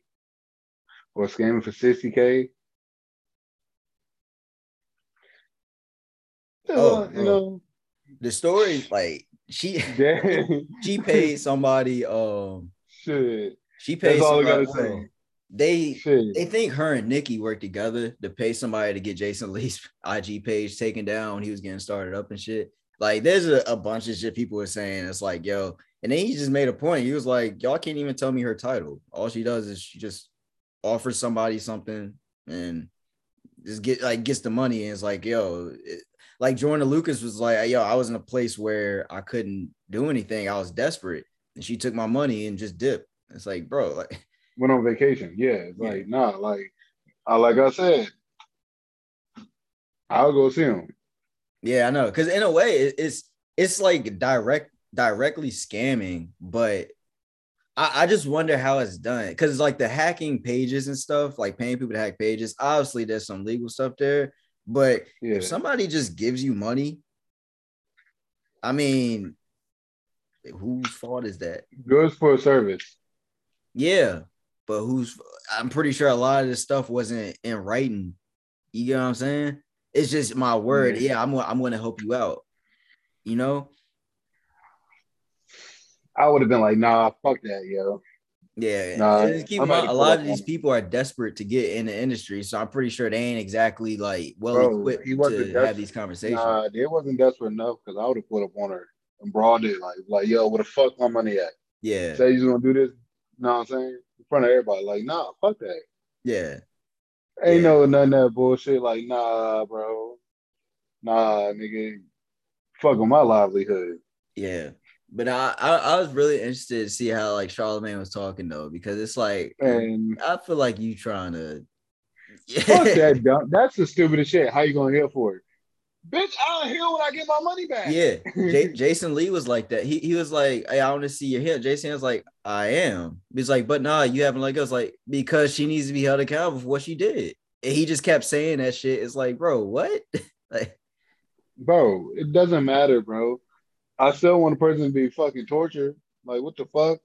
[1.15, 2.49] or scamming for 60K,
[6.69, 7.61] Oh, you know,
[8.21, 9.79] The story, like she
[10.83, 12.05] she paid somebody.
[12.05, 13.57] Um, shit.
[13.77, 15.09] she paid That's all I gotta say.
[15.51, 16.35] They Shit.
[16.35, 20.43] they think her and Nikki worked together to pay somebody to get Jason Lee's IG
[20.43, 22.71] page taken down when he was getting started up and shit.
[22.99, 25.05] Like, there's a, a bunch of shit people were saying.
[25.05, 27.05] It's like, yo, and then he just made a point.
[27.05, 29.01] He was like, y'all can't even tell me her title.
[29.11, 30.29] All she does is she just
[30.83, 32.13] offers somebody something
[32.47, 32.87] and
[33.65, 34.83] just get like gets the money.
[34.83, 36.03] And it's like, yo, it,
[36.39, 40.09] like Jordan Lucas was like, yo, I was in a place where I couldn't do
[40.09, 40.47] anything.
[40.49, 41.25] I was desperate,
[41.55, 43.07] and she took my money and just dipped.
[43.29, 44.25] It's like, bro, like.
[44.57, 45.35] Went on vacation.
[45.37, 45.89] Yeah, it's Yeah.
[45.89, 46.73] like nah, like,
[47.25, 48.09] I like I said,
[50.09, 50.89] I'll go see him.
[51.61, 52.05] Yeah, I know.
[52.05, 53.23] Because in a way, it's
[53.55, 56.87] it's like direct directly scamming, but
[57.77, 59.29] I, I just wonder how it's done.
[59.29, 63.27] Because like the hacking pages and stuff, like paying people to hack pages, obviously there's
[63.27, 64.33] some legal stuff there.
[64.71, 66.99] But Yeah, if somebody just gives you money,
[68.61, 69.35] I mean,
[70.43, 71.63] whose fault is that?
[71.87, 72.95] goods for a service.
[73.73, 74.21] Yeah,
[74.67, 75.19] but who's?
[75.51, 78.13] I'm pretty sure a lot of this stuff wasn't in writing.
[78.71, 79.57] You get what I'm saying?
[79.91, 80.97] It's just my word.
[80.97, 81.13] Yeah.
[81.13, 81.35] Yeah, I'm.
[81.35, 82.45] I'm going to help you out.
[83.23, 83.69] You know?
[86.15, 88.01] I would have been like, nah, fuck that, yo.
[88.61, 88.97] Yeah.
[88.97, 91.97] Nah, keep in mind, a lot of these people are desperate to get in the
[91.97, 95.45] industry, so I'm pretty sure they ain't exactly like well Bro, equipped he to wasn't
[95.45, 95.77] have desperate.
[95.77, 96.39] these conversations.
[96.39, 98.87] Nah, they wasn't desperate enough because I would have put up on her
[99.21, 101.51] and broad it like, like, yo, where the fuck my money at?
[101.81, 102.15] Yeah.
[102.15, 102.89] Say you're gonna do this,
[103.37, 103.99] you know what I'm saying?
[104.19, 105.81] In front of everybody, like, nah, fuck that.
[106.23, 106.59] Yeah.
[107.43, 107.69] Ain't Yeah.
[107.69, 108.81] no none of that bullshit.
[108.81, 110.17] Like, nah, bro,
[111.01, 112.01] nah, nigga,
[112.81, 113.99] fuck with my livelihood.
[114.35, 114.71] Yeah.
[115.11, 118.69] But I, I I was really interested to see how like Charlamagne was talking though,
[118.69, 121.65] because it's like And I feel like you trying to
[122.61, 123.49] fuck that, dumb.
[123.49, 124.53] That's the stupidest shit.
[124.53, 125.41] How you gonna heal for it?
[126.07, 127.87] Bitch, I'll heal when I get my money back.
[127.89, 129.83] Yeah, J- Jason Lee was like that.
[129.83, 132.67] He he was like, "Hey, I want to see your hair." Jason was like, "I
[132.67, 135.93] am." He's like, "But nah, you haven't let go." It's like because she needs to
[135.93, 137.35] be held accountable for what she did.
[137.61, 139.03] And he just kept saying that shit.
[139.03, 140.01] It's like, bro, what?
[140.51, 140.79] like,
[141.57, 143.41] bro, it doesn't matter, bro.
[143.99, 145.95] I still want a person to be fucking tortured.
[146.25, 146.99] Like, what the fuck?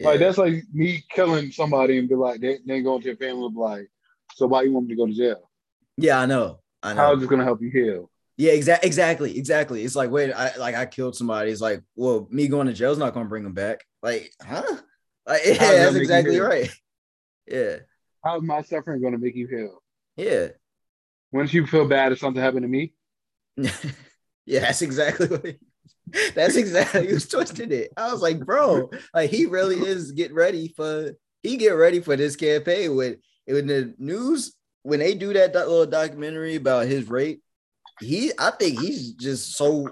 [0.00, 3.46] Like, that's like me killing somebody and be like, they, then going to your family
[3.46, 3.90] and be like,
[4.34, 5.50] so why you want me to go to jail?
[5.96, 7.00] yeah, I know, I know.
[7.00, 8.10] How is this gonna help you heal?
[8.36, 9.82] yeah, exactly, exactly, exactly.
[9.84, 11.50] It's like, wait, I like I killed somebody.
[11.50, 13.84] It's like, well, me going to jail is not gonna bring him back.
[14.02, 14.76] Like, huh?
[15.26, 16.70] Like, yeah, How does that that's exactly right.
[17.46, 17.76] Yeah,
[18.24, 19.82] How's my suffering gonna make you heal?
[20.16, 20.48] yeah.
[21.32, 22.92] Wouldn't you feel bad if something happened to me?
[24.46, 25.44] yeah, that's exactly what
[26.34, 27.92] that's exactly who's twisted it.
[27.96, 32.16] I was like, bro, like he really is getting ready for he get ready for
[32.16, 33.16] this campaign when
[33.46, 37.42] when the news when they do that doc- little documentary about his rape,
[38.00, 39.88] he I think he's just so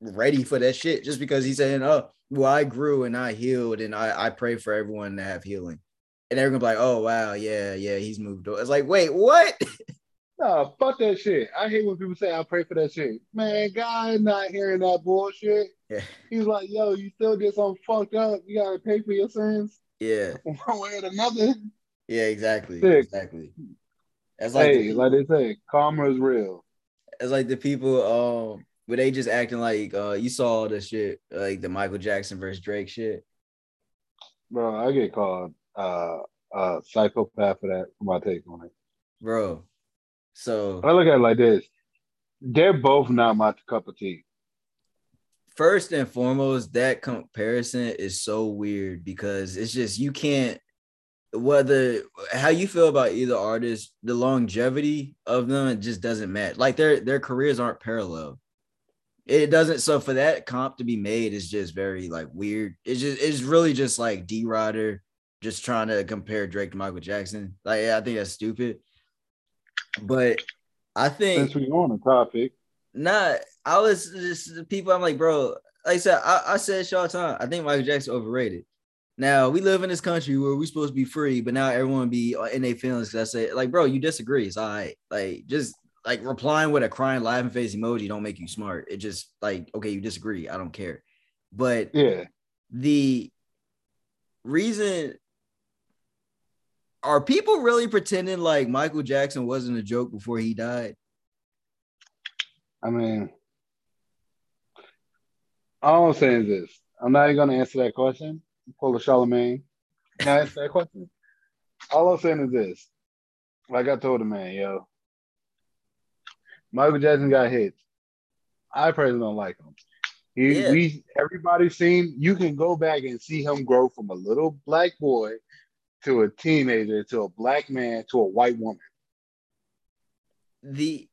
[0.00, 3.80] ready for that shit just because he's saying, Oh, well, I grew and I healed
[3.80, 5.80] and I, I pray for everyone to have healing.
[6.30, 8.60] And they're gonna be like, oh wow, yeah, yeah, he's moved on.
[8.60, 9.54] It's like, wait, what?
[10.40, 11.50] No, fuck that shit.
[11.58, 13.20] I hate when people say I pray for that shit.
[13.34, 15.68] Man, God not hearing that bullshit.
[15.90, 16.00] Yeah,
[16.30, 18.40] He's like, yo, you still did something fucked up.
[18.46, 21.54] You gotta pay for your sins yeah, one way or another.
[22.08, 22.80] yeah, exactly.
[22.80, 23.04] Sick.
[23.04, 23.52] Exactly.
[24.38, 26.64] That's like the hey, like they say, karma is real.
[27.20, 31.20] it's like the people um where they just acting like uh you saw the shit
[31.30, 33.24] like the Michael Jackson versus Drake shit.
[34.50, 36.20] Bro, I get called uh
[36.54, 38.72] uh psychopath for that for my take on it.
[39.20, 39.64] Bro.
[40.40, 41.64] So I look at it like this.
[42.40, 44.24] They're both not my cup of tea.
[45.54, 50.58] first and foremost, that comparison is so weird because it's just you can't
[51.32, 56.56] whether how you feel about either artist, the longevity of them just doesn't match.
[56.56, 58.38] Like their their careers aren't parallel.
[59.26, 59.80] It doesn't.
[59.80, 62.76] So for that comp to be made is just very like weird.
[62.84, 65.02] It's just it's really just like D Rider
[65.42, 67.56] just trying to compare Drake to Michael Jackson.
[67.64, 68.78] Like yeah, I think that's stupid.
[70.02, 70.40] But
[70.94, 72.52] I think Since we on the topic,
[72.94, 73.40] not.
[73.64, 74.92] I was just people.
[74.92, 75.54] I'm like, bro.
[75.86, 77.36] Like I said, I, I said short time.
[77.40, 78.64] I think Michael Jackson overrated.
[79.16, 82.08] Now we live in this country where we're supposed to be free, but now everyone
[82.08, 83.12] be in their feelings.
[83.12, 84.46] Cause I say, like, bro, you disagree.
[84.46, 84.96] It's all right.
[85.10, 85.74] Like, just
[86.06, 88.88] like replying with a crying laughing face emoji don't make you smart.
[88.90, 90.48] It just like, okay, you disagree.
[90.48, 91.02] I don't care.
[91.52, 92.24] But yeah.
[92.70, 93.30] the
[94.44, 95.14] reason
[97.02, 100.96] are people really pretending like Michael Jackson wasn't a joke before he died?
[102.82, 103.30] I mean,
[105.82, 106.80] all I'm saying is this.
[107.00, 108.42] I'm not even gonna answer that question.
[108.78, 109.62] Pull a Charlamagne.
[110.18, 111.08] Can I answer that question?
[111.90, 112.88] All I'm saying is this.
[113.68, 114.86] Like I told the man, yo.
[116.72, 117.78] Michael Jackson got hits.
[118.72, 119.74] I personally don't like him.
[120.34, 120.70] He, Yeah.
[120.70, 122.14] we everybody's seen.
[122.18, 125.32] You can go back and see him grow from a little black boy
[126.04, 128.80] to a teenager to a black man to a white woman.
[130.62, 131.08] the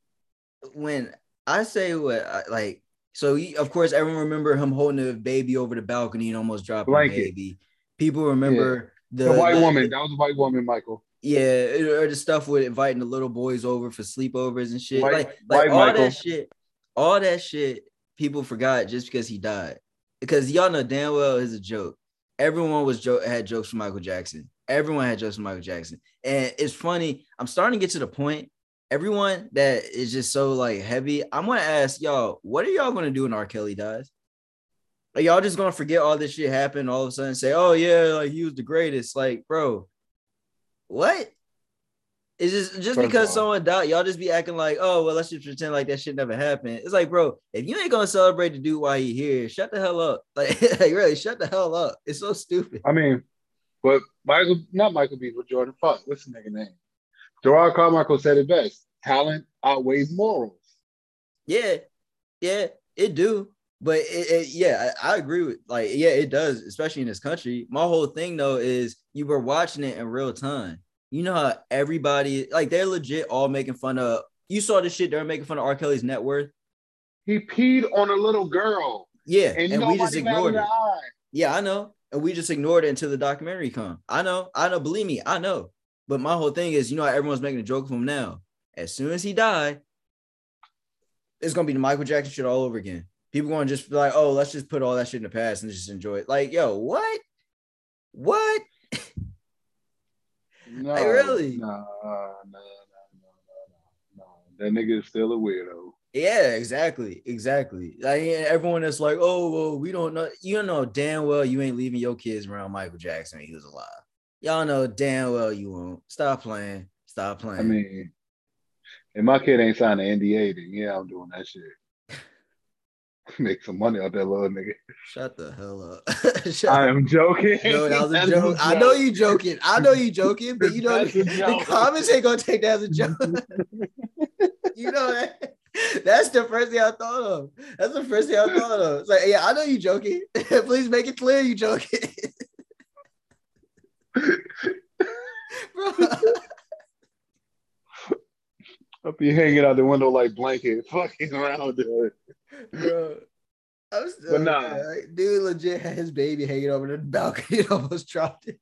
[0.73, 1.13] when
[1.45, 2.81] I say what I, like
[3.13, 6.65] so he, of course everyone remember him holding a baby over the balcony and almost
[6.65, 7.59] dropping the baby.
[7.97, 9.89] People remember the, The, white the- woman.
[9.89, 11.03] That was a white woman, Michael.
[11.21, 15.01] yeah, or the stuff with inviting the little boys over for sleepovers and shit.
[15.01, 16.03] White- like white like all Michael.
[16.03, 16.51] that shit,
[16.95, 17.83] all that shit
[18.17, 19.79] people forgot just because he died.
[20.19, 21.97] Because y'all know damn well is a joke.
[22.39, 24.49] Everyone was joke had jokes for Michael Jackson.
[24.67, 26.01] Everyone had for Michael Jackson.
[26.23, 27.25] And it's funny.
[27.39, 28.51] I'm starting to get to the point.
[28.89, 31.23] Everyone that is just so like heavy.
[31.31, 33.45] I'm gonna ask y'all, what are y'all gonna do when R.
[33.45, 34.09] Kelly dies?
[35.15, 37.73] Are y'all just gonna forget all this shit happened all of a sudden say, oh
[37.73, 39.15] yeah, like he was the greatest?
[39.15, 39.87] Like, bro,
[40.87, 41.31] what?
[42.39, 45.31] It's just just First because someone died, y'all just be acting like, oh well, let's
[45.31, 46.81] just pretend like that shit never happened.
[46.83, 49.79] It's like, bro, if you ain't gonna celebrate the dude while he here, shut the
[49.79, 50.21] hell up.
[50.35, 51.97] Like, like really, shut the hell up.
[52.05, 52.81] It's so stupid.
[52.85, 53.23] I mean,
[53.81, 55.73] but Michael, not Michael B, but Jordan.
[55.79, 56.75] Fuck, what's the nigga name?
[57.43, 60.59] Jerrod Carmichael said it best: talent outweighs morals.
[61.45, 61.77] Yeah,
[62.41, 63.49] yeah, it do.
[63.79, 67.19] But it, it- yeah, I, I agree with like, yeah, it does, especially in this
[67.19, 67.67] country.
[67.69, 70.79] My whole thing though is you were watching it in real time.
[71.09, 74.21] You know how everybody like they're legit all making fun of.
[74.49, 75.75] You saw the shit they're making fun of R.
[75.75, 76.49] Kelly's net worth.
[77.25, 80.63] He peed on a little girl, Yeah, and, and, we just ignored it.
[81.33, 81.93] Yeah, I know.
[82.11, 83.99] And we just ignored it until the documentary come.
[84.07, 85.71] I know, I know, believe me, I know.
[86.07, 88.41] But my whole thing is, you know, how everyone's making a joke of him now.
[88.75, 89.81] As soon as he died,
[91.41, 93.05] it's gonna be the Michael Jackson shit all over again.
[93.33, 95.63] People gonna just be like, oh, let's just put all that shit in the past
[95.63, 96.29] and just enjoy it.
[96.29, 97.19] Like, yo, what?
[98.13, 98.61] What?
[100.71, 101.57] No, Like, really?
[101.57, 102.59] No, no, no, no,
[104.15, 104.25] no, no.
[104.57, 105.91] That nigga is still a weirdo.
[106.17, 107.95] Yeah, exactly, exactly.
[107.99, 110.29] Like everyone that's like, oh, well, we don't know.
[110.41, 113.85] You know damn well you ain't leaving your kids around Michael Jackson he was alive.
[114.41, 116.01] Y'all know damn well you won't.
[116.07, 116.87] Stop playing.
[117.05, 117.59] Stop playing.
[117.59, 118.11] I mean,
[119.13, 121.63] if my kid ain't signed an NDA, then yeah, I'm doing that shit.
[123.39, 124.73] Make some money off that little nigga.
[125.05, 126.03] Shut the hell up.
[126.69, 127.59] I am joking.
[127.63, 128.57] No, that was a That's joke.
[128.59, 129.57] I know you joking.
[129.63, 132.89] I know you joking, but you know the comments ain't gonna take that as a
[132.89, 133.17] joke.
[134.75, 135.55] you know that.
[136.05, 137.51] That's the first thing I thought of.
[137.77, 138.99] That's the first thing I thought of.
[139.01, 140.21] It's like, yeah, I know you joking.
[140.35, 141.99] Please make it clear you joking.
[145.75, 145.93] Bro,
[149.05, 152.13] Up you hanging out the window like blanket, fucking around there.
[152.73, 153.17] bro.
[153.91, 154.59] I'm still, But nah.
[154.85, 158.59] like, dude legit had his baby hanging over the balcony and almost dropped it.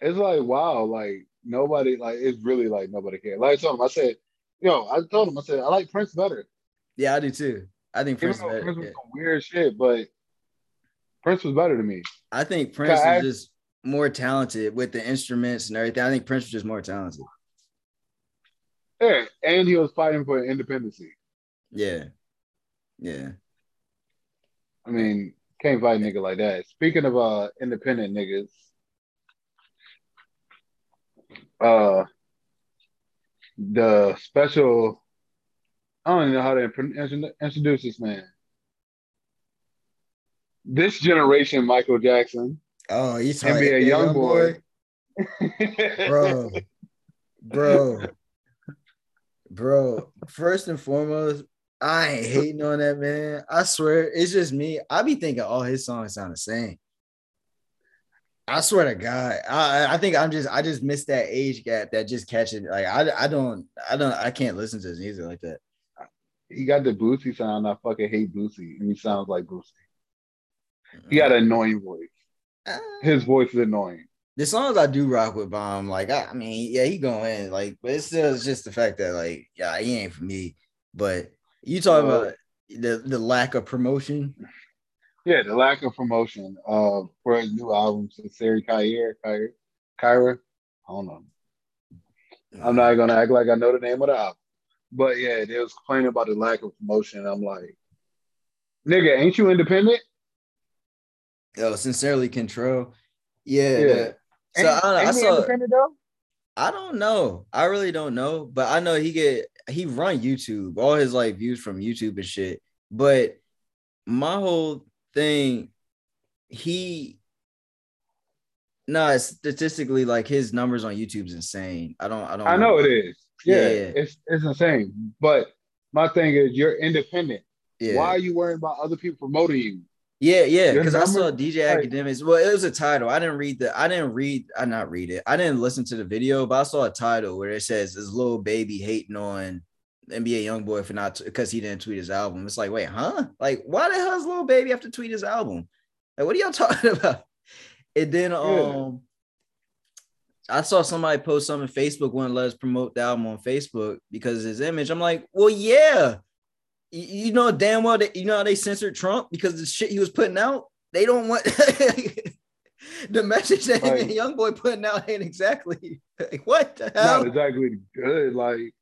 [0.00, 3.38] It's like wow, like nobody, like it's really like nobody cares.
[3.38, 4.16] Like him, I said,
[4.60, 6.46] yo, I told him, I said I like Prince better.
[6.96, 7.66] Yeah, I do too.
[7.94, 8.42] I think Even Prince.
[8.42, 8.92] better, Prince was yeah.
[8.92, 10.06] some weird shit, but
[11.22, 12.02] Prince was better to me.
[12.30, 13.50] I think Prince is just
[13.82, 16.02] more talented with the instruments and everything.
[16.02, 17.24] I think Prince was just more talented.
[19.00, 21.00] Yeah, and he was fighting for independence.
[21.70, 22.04] Yeah.
[22.98, 23.32] Yeah.
[24.86, 26.66] I mean, can't fight a nigga like that.
[26.68, 28.48] Speaking of uh independent niggas,
[31.60, 32.04] uh
[33.58, 35.02] the special
[36.04, 36.70] I don't even know how to
[37.42, 38.24] introduce this man.
[40.64, 42.60] This generation Michael Jackson.
[42.88, 44.62] Oh, you talking NBA young boy.
[46.06, 46.50] Bro.
[47.42, 48.06] Bro.
[49.50, 50.12] Bro.
[50.28, 51.44] First and foremost,
[51.80, 53.42] I ain't hating on that man.
[53.50, 54.78] I swear, it's just me.
[54.88, 56.78] I be thinking all his songs sound the same.
[58.48, 61.90] I swear to God, I I think I'm just I just missed that age gap
[61.90, 65.24] that just catching like I I don't I don't I can't listen to his music
[65.24, 65.58] like that.
[66.48, 67.66] he got the Boosie sound.
[67.66, 69.64] I fucking hate Boosie, and he sounds like Boosie.
[71.10, 72.08] He got an annoying voice.
[72.68, 72.78] Ah.
[73.02, 74.06] His voice is annoying.
[74.36, 77.76] the songs I do rock with Bomb, like I, I mean, yeah, he going like,
[77.82, 80.54] but it's still it's just the fact that like, yeah, he ain't for me.
[80.94, 81.32] But
[81.62, 82.34] you talking Well- about
[82.68, 84.34] the the lack of promotion?
[85.26, 89.48] Yeah, the lack of promotion uh, for his new album, Sincere Kyra, Kyra,
[90.00, 90.38] Kyra.
[90.88, 91.24] I don't know.
[92.62, 94.36] I'm not gonna act like I know the name of the album,
[94.92, 97.26] but yeah, they was complaining about the lack of promotion.
[97.26, 97.76] I'm like,
[98.88, 99.98] nigga, ain't you independent?
[101.58, 102.92] Oh, sincerely Kentrell.
[103.44, 103.78] Yeah.
[103.78, 103.86] Yeah.
[103.86, 104.16] the-
[104.54, 105.34] so I, don't know, I saw.
[105.38, 105.92] independent though.
[106.56, 107.46] I don't know.
[107.52, 111.36] I really don't know, but I know he get he run YouTube, all his like
[111.36, 112.62] views from YouTube and shit.
[112.92, 113.40] But
[114.06, 114.86] my whole
[115.16, 115.70] thing,
[116.48, 117.18] he
[118.86, 121.96] no, statistically, like his numbers on YouTube's insane.
[121.98, 122.46] I don't, I don't.
[122.46, 123.16] I know it is.
[123.44, 123.92] Yeah, Yeah.
[123.96, 125.12] it's it's insane.
[125.20, 125.48] But
[125.92, 127.42] my thing is you're independent.
[127.80, 127.96] Yeah.
[127.96, 129.80] Why are you worrying about other people promoting you?
[130.20, 132.24] Yeah, yeah, because I saw DJ like- Akademiks.
[132.24, 133.08] Well, it was a title.
[133.10, 133.78] I didn't read the.
[133.78, 134.46] I didn't read.
[134.56, 135.22] I not read it.
[135.26, 138.10] I didn't listen to the video, but I saw a title where it says this
[138.10, 139.62] Lil Baby hating on
[140.10, 142.46] NBA YoungBoy for not because he didn't tweet his album.
[142.46, 143.26] It's like, wait, huh?
[143.40, 145.68] Like, why the hell is Lil Baby have to tweet his album?
[146.16, 147.24] Like, what are y'all talking about?
[147.94, 149.00] And then um,
[150.48, 151.68] I saw somebody post something.
[151.68, 154.90] Facebook wouldn't let us promote the album on Facebook because of his image.
[154.90, 156.16] I'm like, well, yeah.
[156.92, 159.90] You, you know damn well that you know how they censored Trump because the shit
[159.90, 160.66] he was putting out.
[160.92, 161.42] They don't want
[163.10, 164.14] the message that him and Right.
[164.14, 167.18] young boy putting out ain't exactly like what the hell.
[167.18, 168.34] Not exactly good.
[168.34, 168.72] Like,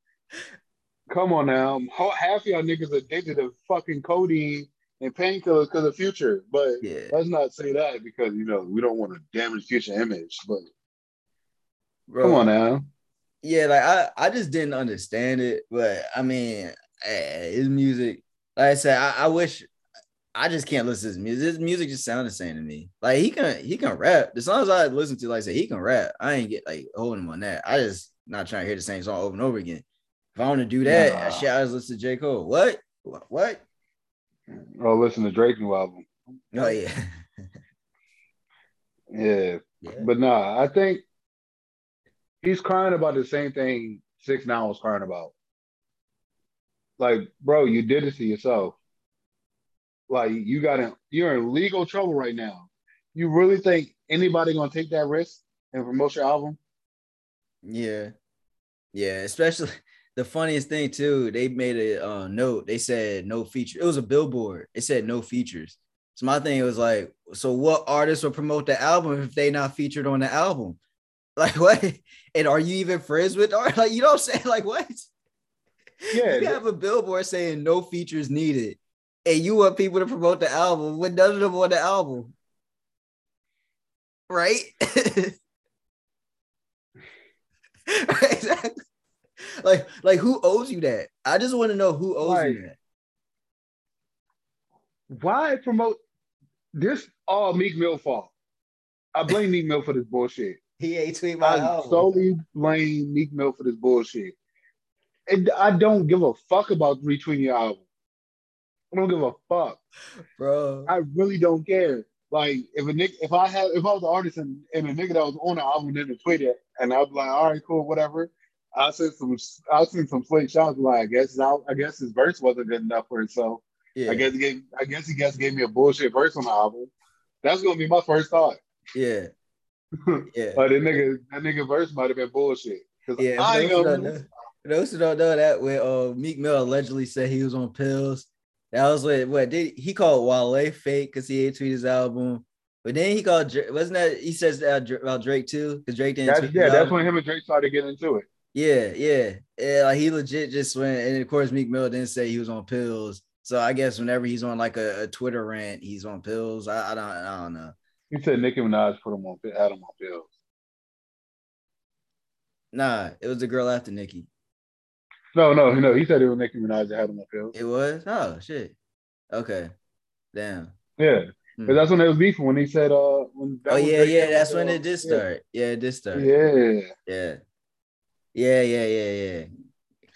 [1.11, 1.81] come on now.
[1.97, 4.67] Half y'all niggas addicted to fucking codeine
[5.01, 6.45] and painkillers because of future.
[6.51, 10.01] But Yeah, let's not say that because you know we don't want to damage future
[10.01, 10.39] image.
[10.47, 10.61] But
[12.09, 12.25] bro.
[12.25, 12.85] come on now.
[13.43, 16.71] yeah, like I, I just didn't understand it, but I mean,
[17.05, 18.23] eh, his music,
[18.57, 19.65] like I said, I, I wish
[20.35, 21.47] I just can't listen to his music.
[21.47, 22.91] His music just sounds the same to me.
[23.01, 24.35] Like he can he can rap.
[24.35, 26.13] The songs I listen to, like I said, he can rap.
[26.19, 27.63] I ain't get like holding him on that.
[27.67, 29.85] I just not trying to hear the same song over and over again.
[30.35, 31.31] If I want to do that, Nah.
[31.31, 32.17] shit, I just listen to J.
[32.17, 32.45] Cole.
[32.47, 32.81] What?
[33.29, 33.61] What?
[34.83, 36.07] Oh, listen to Drake new album.
[36.57, 36.91] Oh yeah.
[39.11, 39.93] Yeah, yeah.
[40.05, 41.01] but nah, I think
[42.43, 45.35] he's crying about the same thing Six Nine was crying about.
[46.99, 48.75] Like, bro, you did it to yourself.
[50.09, 52.69] Like, you got in, you're in legal trouble right now.
[53.15, 55.39] You really think anybody gonna take that risk
[55.73, 56.59] and promote your album?
[57.63, 58.11] Yeah.
[58.93, 59.71] Yeah, especially
[60.17, 62.67] the funniest thing too, they made a uh, note.
[62.67, 63.81] They said no feature.
[63.81, 64.69] It was a billboard.
[64.75, 65.77] It said no features.
[66.15, 69.75] So my thing was like, so what artists will promote the album if they not
[69.75, 70.79] featured on the album?
[71.37, 71.83] Like what?
[72.37, 73.77] And are you even friends with art?
[73.77, 74.47] Like you know what I'm saying?
[74.47, 74.89] Like what?
[76.15, 78.79] Yeah, you have a billboard saying no features needed,
[79.25, 82.35] and you want people to promote the album when none of them on the album,
[84.29, 84.61] right?
[87.87, 88.85] Right, exactly.
[89.65, 91.09] Like, like who owes you that?
[91.25, 92.77] I just want to know who owes you that.
[95.09, 95.97] Why promote
[96.73, 98.31] this all Meek Mill fault?
[99.15, 100.57] I blame Meek Mill for this bullshit.
[100.81, 104.35] He ain't tweet my I solely blame Meek Mill for this bullshit.
[105.29, 107.85] And I don't give a fuck about retweeting your album.
[108.93, 109.79] I don't give a fuck.
[110.37, 110.85] bro.
[110.89, 112.07] I really don't care.
[112.31, 114.93] Like if a nigga, if I had, if I was an artist and, and a
[114.93, 117.63] nigga that was on the album didn't tweet it, and I'd be like, all right,
[117.65, 118.31] cool, whatever.
[118.77, 119.37] I send some,
[119.73, 120.79] I seen some slick shots.
[120.79, 123.61] Like I guess, I, I guess his verse wasn't good enough for himself.
[123.95, 126.45] Yeah, I guess he gave, I guess he guess gave me a bullshit verse on
[126.45, 126.91] the album.
[127.43, 128.57] That's gonna be my first thought.
[128.95, 129.27] yeah,
[130.35, 130.53] yeah.
[130.57, 132.81] Like that nigga, that nigga verse might have been bullshit.
[133.19, 133.83] Yeah, I ain't gonna.
[133.83, 134.23] who don't know,
[134.63, 137.73] for those who don't know that when uh, Meek Mill allegedly said he was on
[137.73, 138.27] pills,
[138.73, 142.45] that was what what did he called Wale fake because he ain't tweet his album,
[142.83, 146.41] but then he called wasn't that he says that about Drake too because Drake didn't
[146.41, 146.95] That's, yeah, that's album.
[146.95, 148.25] when him and Drake started getting into it.
[148.55, 152.29] Yeah yeah yeah like he legit just went and of course Meek Mill didn't say
[152.29, 155.83] he was on pills, so I guess whenever he's on like a, a Twitter rant
[155.83, 156.69] he's on pills.
[156.69, 157.73] I, I don't I don't know.
[158.11, 160.29] He said Nicki Minaj put him on, had him on pills.
[162.73, 164.27] Nah, it was the girl after Nicki.
[165.37, 165.95] No, no, no.
[165.95, 167.57] He said it was Nicki Minaj that had him on pills.
[167.59, 168.77] It was oh shit.
[169.33, 169.71] Okay,
[170.35, 170.73] damn.
[170.99, 171.23] Yeah,
[171.57, 171.67] Hmm.
[171.67, 174.27] but that's when it was beefing when he said, "Uh, when Oh yeah, yeah.
[174.27, 174.97] That's when it did yeah.
[174.97, 175.43] start.
[175.53, 176.21] Yeah, it did start.
[176.21, 177.35] Yeah, Yeah,
[178.35, 179.45] yeah, yeah, yeah, yeah.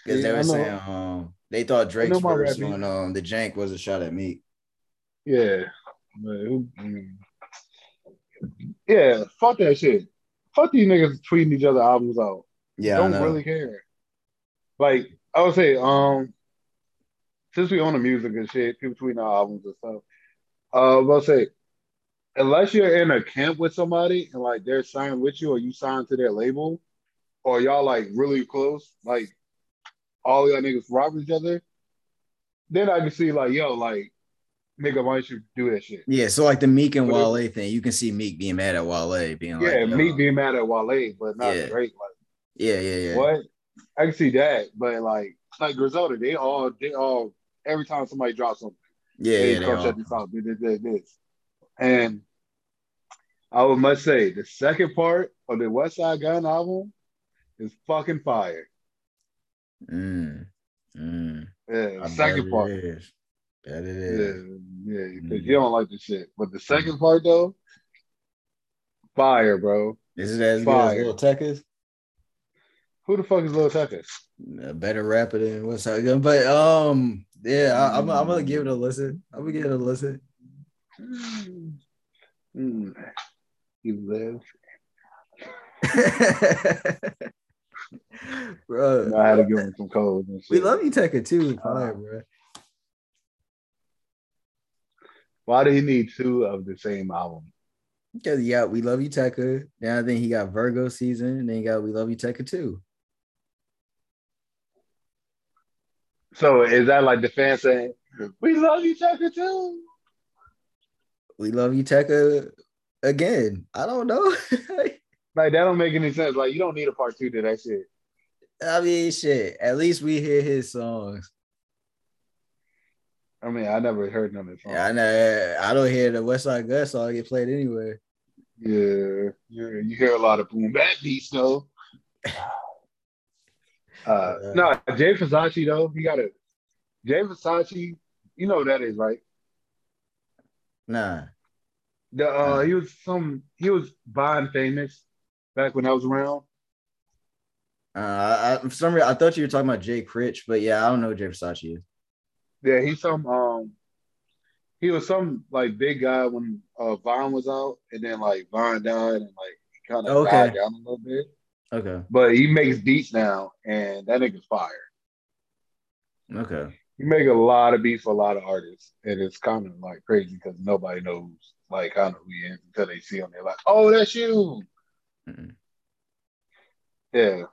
[0.03, 3.21] Because they were saying um they thought Drake's know my verse rap on um the
[3.21, 4.41] Jank was a shot at me.
[5.25, 5.63] yeah,
[6.21, 6.35] But
[8.87, 9.23] yeah.
[9.39, 10.07] Fuck that shit.
[10.55, 12.45] Fuck these niggas tweeting each other albums out.
[12.77, 13.83] Yeah, I Don't really care.
[14.77, 16.33] Like I would say, um,
[17.53, 20.01] since we own the music and shit, people tweeting our albums and stuff.
[20.73, 21.47] Uh, I will say,
[22.35, 25.71] unless you're in a camp with somebody and like they're signed with you or you
[25.71, 26.79] signed to their label,
[27.43, 29.29] or y'all like really close, like
[30.23, 31.61] all y'all niggas with each other,
[32.69, 34.11] then I can see like, yo, like,
[34.81, 36.03] nigga, why don't you do that shit?
[36.07, 38.75] Yeah, so like the Meek and But Wale thing, you can see Meek being mad
[38.75, 41.67] at Wale, being like, yeah, yo, me uh, being mad at Wale, but not Yeah.
[41.67, 41.93] Drake.
[41.93, 42.17] Like,
[42.55, 43.15] yeah, yeah, yeah.
[43.15, 43.41] What?
[43.97, 47.33] I can see that, but like like Griselda, they all they all
[47.65, 48.77] every time somebody drops something,
[49.17, 50.29] Yeah, they yeah, come all- this out.
[50.31, 51.17] This, this, this.
[51.79, 52.21] And
[53.51, 56.93] I would must say the second part of the Westside Gunn album
[57.59, 58.67] is fucking fire.
[59.91, 60.45] Mm,
[60.97, 61.47] mm.
[61.71, 62.71] Yeah, second part.
[62.71, 63.11] is.
[63.65, 64.43] Bet it Yeah, is.
[64.85, 65.45] yeah, because Mm.
[65.45, 66.29] you don't like the shit.
[66.37, 67.55] But the second part though,
[69.15, 69.97] fire, bro.
[70.15, 71.63] Is it as good as Lil Little Tech is?
[73.05, 74.03] Who the fuck is Lil Tecca?
[74.61, 78.61] A better rapper than what's up, but um, yeah, I, am I'm, I'm gonna give
[78.61, 79.23] it a listen.
[79.33, 80.21] I'm gonna give it a listen.
[82.55, 82.93] Mm.
[83.81, 84.45] He lives.
[88.67, 90.47] bro, I had to give him some codes.
[90.49, 91.59] We love you, Tecca too.
[91.63, 91.73] Uh-huh.
[91.73, 92.21] Fire, bro.
[95.45, 97.51] Why do he need two of the same album?
[98.13, 99.67] Because yeah, we love you, Tecca.
[99.79, 102.47] Now I think he got Virgo season, and then he got we love you, Tecca
[102.47, 102.81] too.
[106.33, 107.93] So is that like the fans saying,
[108.39, 109.81] "We love you, Tecca too"?
[111.37, 112.49] We love you, Tecca.
[113.01, 114.35] Again, I don't know.
[115.35, 116.35] Like that don't make any sense.
[116.35, 117.83] Like you don't need a part two to that shit.
[118.61, 119.57] I mean, shit.
[119.61, 121.31] At least we hear his songs.
[123.41, 124.73] I mean, I never heard none of his songs.
[124.73, 125.57] Yeah, I know.
[125.61, 128.01] I don't hear the Westside Gunn song get played anywhere.
[128.59, 131.67] Yeah, yeah, you hear a lot of boom bap beats though.
[134.05, 136.29] Uh, no, Jay Versace though, he got a
[137.05, 137.97] Jay Versace.
[138.37, 139.19] You know what that is, right?
[140.87, 141.23] Nah.
[142.13, 145.03] The uh, he was some he was Vine famous
[145.59, 146.43] back when I was around.
[147.95, 150.85] Uh, I, for some reason, I thought you were talking about Jay Critch, but yeah,
[150.85, 151.83] I don't know who Jay Versace is.
[152.63, 153.71] Yeah, he's some um
[154.79, 158.83] he was some like big guy when uh Vine was out, and then like Vine
[158.83, 160.31] died and like he kind of Okay.
[160.31, 161.25] died down a little bit.
[161.71, 162.05] Okay.
[162.09, 164.69] But he makes beats now, and that nigga's fire.
[166.33, 166.73] Okay.
[166.97, 169.73] He make a lot of beats for a lot of artists, and it's kind of
[169.79, 171.31] like crazy because nobody knows
[171.69, 173.29] like kind of who he is until they see him.
[173.31, 174.61] They're like, "Oh, that's you."
[175.27, 175.55] Mm-mm.
[177.13, 177.43] Yeah,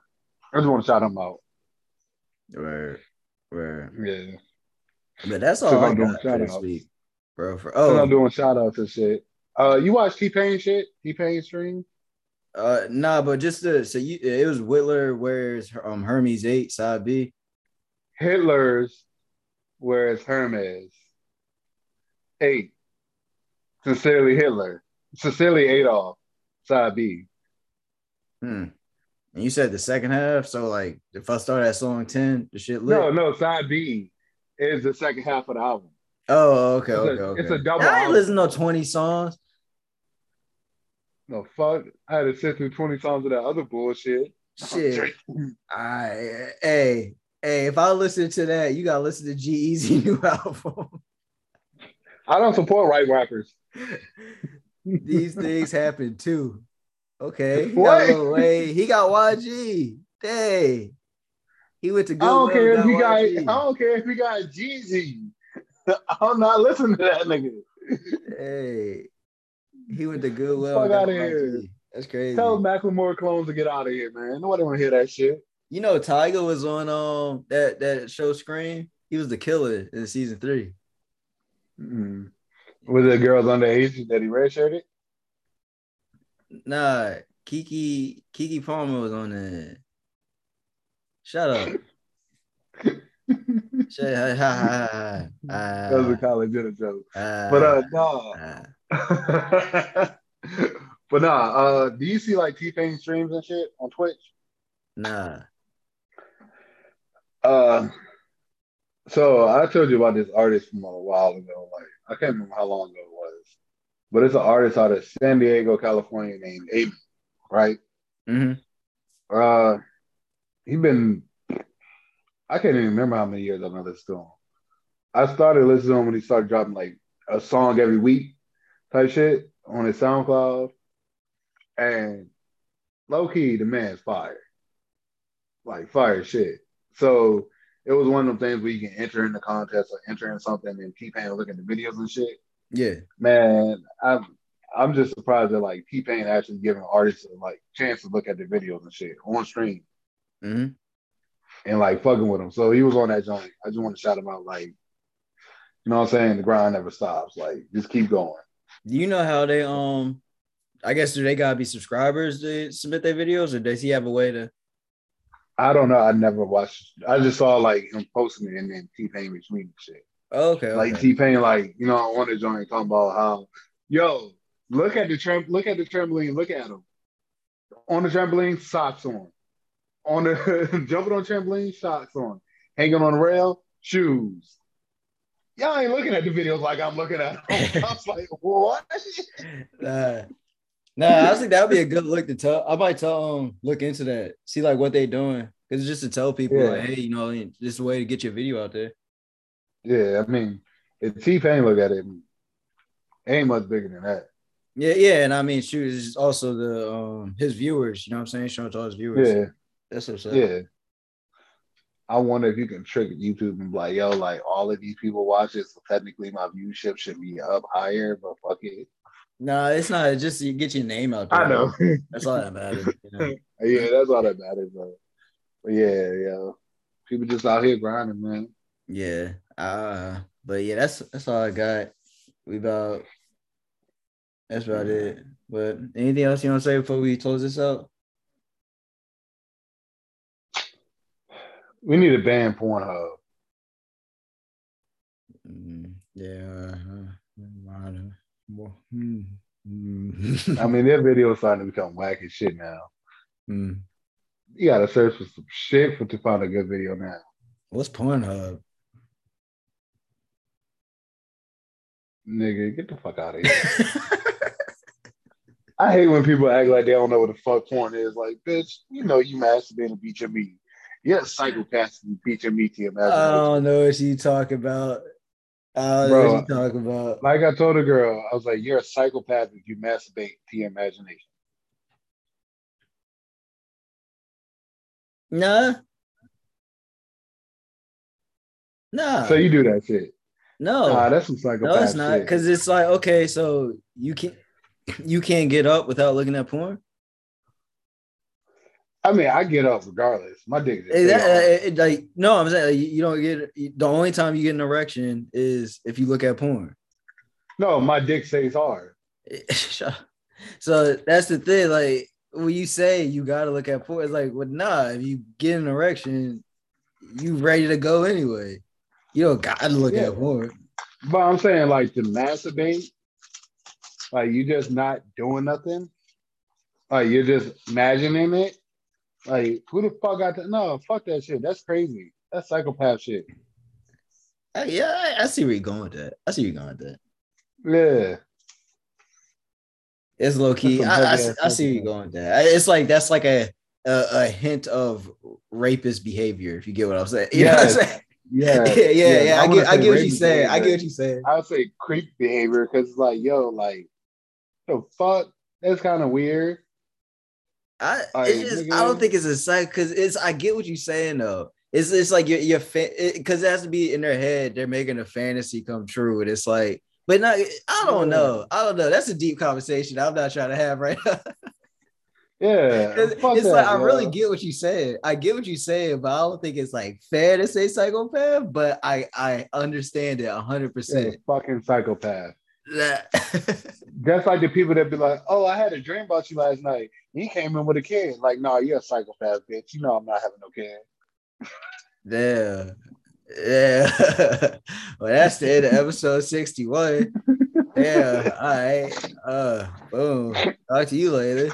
[0.53, 1.37] I just want to shout him out.
[2.49, 2.99] Where,
[3.49, 4.37] where, Yeah,
[5.29, 6.61] but that's all I I'm doing got for this shout-outs.
[6.61, 6.83] week,
[7.35, 7.57] bro.
[7.57, 7.97] For oh.
[8.01, 9.25] I'm doing shout outs and shit.
[9.59, 10.87] Uh, you watch T Pain shit?
[11.03, 11.83] T Pain stream?
[12.55, 15.17] uh, nah, but just to so you, it was Whitler.
[15.17, 17.33] Where's um Hermes eight side B?
[18.19, 19.03] Hitler's,
[19.79, 20.91] whereas Hermes.
[22.41, 22.73] Eight.
[23.83, 24.83] Sincerely Hitler.
[25.15, 26.17] Sincerely Adolf.
[26.65, 27.25] Side B.
[28.41, 28.65] Hmm.
[29.33, 32.59] And you said the second half, so like if I start at song ten, the
[32.59, 32.99] shit lit.
[32.99, 34.11] No, no, side B
[34.57, 35.89] is the second half of the album.
[36.29, 37.41] Oh, okay, It's a- okay, okay.
[37.41, 39.37] it's a double I ain't listen to twenty songs.
[41.29, 41.83] No fuck.
[42.09, 44.31] I had to sit through 20 songs of that other bullshit.
[44.55, 45.13] Shit.
[45.69, 50.87] I hey hey, if I listen to that, you gotta listen to G-Eazy new album.
[52.27, 53.53] I don't support right rappers.
[54.85, 56.63] These things happen too.
[57.19, 57.85] Okay, he What?
[57.85, 58.73] got a little way.
[58.73, 59.97] He got YG.
[60.21, 60.93] Dang,
[61.81, 64.41] he went to I don't care if he got I don't care if he got
[64.43, 65.29] Jeezy.
[66.21, 67.51] I'm not listening to that nigga.
[68.37, 69.07] Hey,
[69.95, 70.81] he went to Goodwill.
[70.81, 71.15] Fuck outta YG.
[71.15, 71.61] here.
[71.93, 72.35] That's crazy.
[72.35, 74.41] Tell Macklemore clones to get out of here, man.
[74.41, 75.43] Nobody want to hear that shit.
[75.69, 78.89] You know, Tyga was on um that that show Scream.
[79.09, 80.73] He was the killer in season three.
[81.79, 82.31] Mm.
[82.87, 84.81] Was it girls underage that he redshirted?
[86.65, 89.77] Nah, Keke Keke Palmer was on there.
[91.23, 91.69] Shut up.
[93.89, 95.27] Shut ha.
[95.43, 97.05] that was a college dinner joke.
[97.15, 98.33] ah, But uh no.
[98.89, 100.17] ah.
[101.09, 104.33] but nah, uh do you see like T Pain streams and shit on Twitch?
[104.95, 105.39] nah.
[107.43, 107.87] Uh,
[109.07, 111.69] so I told you about this artist from a while ago.
[111.73, 113.09] Like I can't remember how long ago it
[114.11, 116.91] but it's an artist out of San Diego, California, named Abe.
[117.51, 117.77] Right?
[118.27, 118.53] hmm
[119.29, 119.77] Uh,
[120.65, 121.23] he been.
[122.49, 124.27] I can't even remember how many years I've been listening to him.
[125.13, 126.97] I started listening to him when he started dropping like
[127.29, 128.35] a song every week,
[128.91, 130.69] type shit on his SoundCloud,
[131.77, 132.27] and
[133.09, 134.39] low key the man's fire,
[135.65, 136.59] like fire shit.
[136.95, 137.47] So
[137.85, 140.31] it was one of them things where you can enter in the contest or enter
[140.31, 142.37] in something and T Pain look at the videos and shit.
[142.71, 142.95] Yeah.
[143.19, 144.37] Man, I'm
[144.75, 148.27] I'm just surprised that like T Pain actually giving artists a like chance to look
[148.27, 149.83] at the videos and shit on stream
[150.41, 150.67] hmm
[151.65, 152.51] and like fucking with them.
[152.51, 153.51] So he was on that joint.
[153.65, 154.75] I just want to shout him out, like, you
[155.85, 156.37] know what I'm saying?
[156.37, 157.37] The grind never stops.
[157.37, 158.41] Like, just keep going.
[158.85, 160.21] Do you know how they um?
[160.83, 164.05] I guess do they gotta be subscribers to submit their videos, or does he have
[164.05, 164.51] a way to?
[165.57, 165.99] I don't know.
[165.99, 166.93] I never watched.
[167.07, 170.05] I just saw like him posting it and then T Pain retweeting shit.
[170.31, 170.73] Oh, okay.
[170.73, 171.01] Like okay.
[171.01, 173.47] T Pain, like you know, on the joint talking about how,
[173.89, 174.31] yo,
[174.69, 176.83] look at the tram, look at the trampoline, look at him
[177.87, 179.31] on the trampoline, socks on,
[180.05, 182.41] on the jumping on trampoline, socks on,
[182.75, 184.55] hanging on the rail, shoes.
[185.55, 187.43] Y'all ain't looking at the videos like I'm looking at them.
[187.49, 188.85] I was like, what?
[189.83, 190.23] Uh,
[190.99, 192.65] Nah, I think that would be a good look to tell.
[192.67, 196.01] I might tell them look into that, see like what they doing, because it's just
[196.01, 196.69] to tell people Yeah.
[196.69, 198.93] like, hey, you know, just a way to get your video out there.
[199.87, 200.59] Yeah, I mean,
[200.99, 202.05] if T Pain look at it,
[203.25, 204.27] ain't much bigger than that.
[204.75, 208.05] Yeah, yeah, and I mean, shoot, it's also the um his viewers.
[208.05, 208.49] You know what I'm saying?
[208.49, 209.29] Showing to all his viewers.
[209.29, 209.45] Yeah,
[209.89, 210.33] that's what's up.
[210.33, 210.59] yeah.
[212.09, 214.95] I wonder if you can trick YouTube and be like, yo, like all of these
[214.99, 218.87] people watch it, so technically my viewership should be up higher, but fuck it.
[219.39, 220.07] No, it's not.
[220.07, 221.39] It's just you get your name out there.
[221.39, 221.71] I know.
[222.11, 222.87] That's all that matters.
[223.03, 223.35] You know?
[223.61, 224.93] yeah, that's all that matters, bro.
[225.63, 226.51] But yeah, yeah.
[227.07, 228.49] People just out here grinding, man.
[228.87, 229.33] Yeah.
[229.57, 231.89] Uh, but yeah, that's that's all I got.
[232.45, 233.03] We about
[234.49, 235.19] that's about it.
[235.49, 237.89] But anything else you want to say before we close this out?
[241.81, 243.11] We need a ban Pornhub.
[245.49, 246.75] Mm, yeah.
[246.75, 248.11] uh, I don't know.
[248.49, 248.77] Well.
[249.67, 252.79] I mean, their videos starting to become whack as shit now.
[253.47, 253.73] Hmm.
[254.55, 257.17] You gotta search for some shit for to find a good video now.
[257.69, 258.61] What's Pornhub?
[262.27, 263.53] Nigga, get the fuck out of here.
[265.79, 268.15] I hate when people act like they don't know what the fuck porn is.
[268.15, 270.55] Like, bitch, you know you masturbate and beat your meat.
[271.03, 274.51] You're a psychopath and beat your meat to your I don't know what you talk
[274.51, 275.01] about.
[275.75, 276.33] I Bro.
[276.33, 277.23] what you talk about.
[277.23, 280.57] like I told a girl, I was like, you're a psychopath if you masturbate to
[280.57, 281.19] your imagination.
[285.29, 285.75] Nah.
[288.91, 289.25] Nah.
[289.27, 290.16] So you do that shit.
[290.59, 290.87] No.
[290.89, 292.19] Nah, that's some psychopath no, it's not.
[292.19, 294.35] Because it's like, okay, so you can't
[295.05, 296.79] you can't get up without looking at porn.
[299.03, 300.39] I mean, I get up regardless.
[300.47, 303.87] My dick is that- uh, it- like, no, I'm saying like, you, don't get the
[303.87, 306.75] only time you get an erection is if you look at porn.
[307.59, 308.93] No, my dick stays hard.
[310.59, 311.69] So that's the thing.
[311.69, 314.89] Like when you say you gotta look at porn, it's like, well, nah.
[314.89, 316.43] If you get an erection,
[317.19, 318.61] you ready to go anyway.
[319.17, 320.09] You don't gotta look Yeah.
[320.09, 320.51] at porn.
[321.09, 322.83] But I'm saying like to masturbate,
[324.11, 325.89] like you just not doing nothing.
[326.91, 328.55] Like you're just imagining it.
[329.25, 330.51] Like who the fuck got that?
[330.51, 331.41] No, fuck that shit.
[331.41, 332.13] That's crazy.
[332.31, 333.25] That's psychopath shit.
[334.53, 336.13] Uh, yeah, I, I see where you're going with that.
[336.27, 336.99] I see where you're going with that.
[337.65, 338.15] Yeah.
[340.19, 340.83] It's low key.
[340.83, 342.45] I, I, see- I see where you're going with that.
[342.45, 343.49] It's like that's like a
[343.83, 345.09] a, a hint of
[345.49, 346.55] rapist behavior.
[346.59, 347.29] If you get what I'm saying.
[347.33, 348.01] You know what I'm saying?
[348.31, 348.65] Yeah.
[348.65, 349.41] yeah, yeah, yeah.
[349.41, 350.47] I, wanna get, I get what you're rapist saying.
[350.47, 351.21] I get what you're saying.
[351.25, 353.87] I would say creep behavior because it's like, yo, like
[354.67, 355.31] the fuck?
[355.61, 356.59] That's kind of weird.
[357.79, 360.65] I Like, it's just I don't think it's a psych because it's I get what
[360.65, 361.51] you're saying though.
[361.71, 364.55] It's it's like your your because it, has to be in their head.
[364.55, 367.37] They're making a fantasy come true, and it's like, but not.
[367.67, 368.45] I don't know.
[368.49, 368.89] I don't know.
[368.89, 369.99] That's a deep conversation.
[369.99, 371.19] I'm not trying to have right now.
[372.39, 372.93] Yeah.
[372.95, 374.97] it's that, like I really get what you said.
[375.03, 378.51] I get what you saying, but I don't think it's like fair to say psychopath.
[378.51, 381.17] But I I understand it 100%.
[381.25, 382.33] fucking psychopath.
[382.69, 386.61] That's like the people that be like, "Oh, I had a dream about you last
[386.61, 386.89] night.
[387.13, 389.73] He came in with a kid." Like, no, you're a psychopath, bitch.
[389.73, 390.77] You know I'm not having no kid.
[392.05, 392.71] Yeah.
[393.45, 394.57] Yeah.
[394.99, 397.13] well, that's the end of episode 61.
[397.75, 398.35] Yeah.
[398.39, 399.13] All right.
[399.25, 400.33] Uh boom.
[400.69, 401.53] Talk to you later.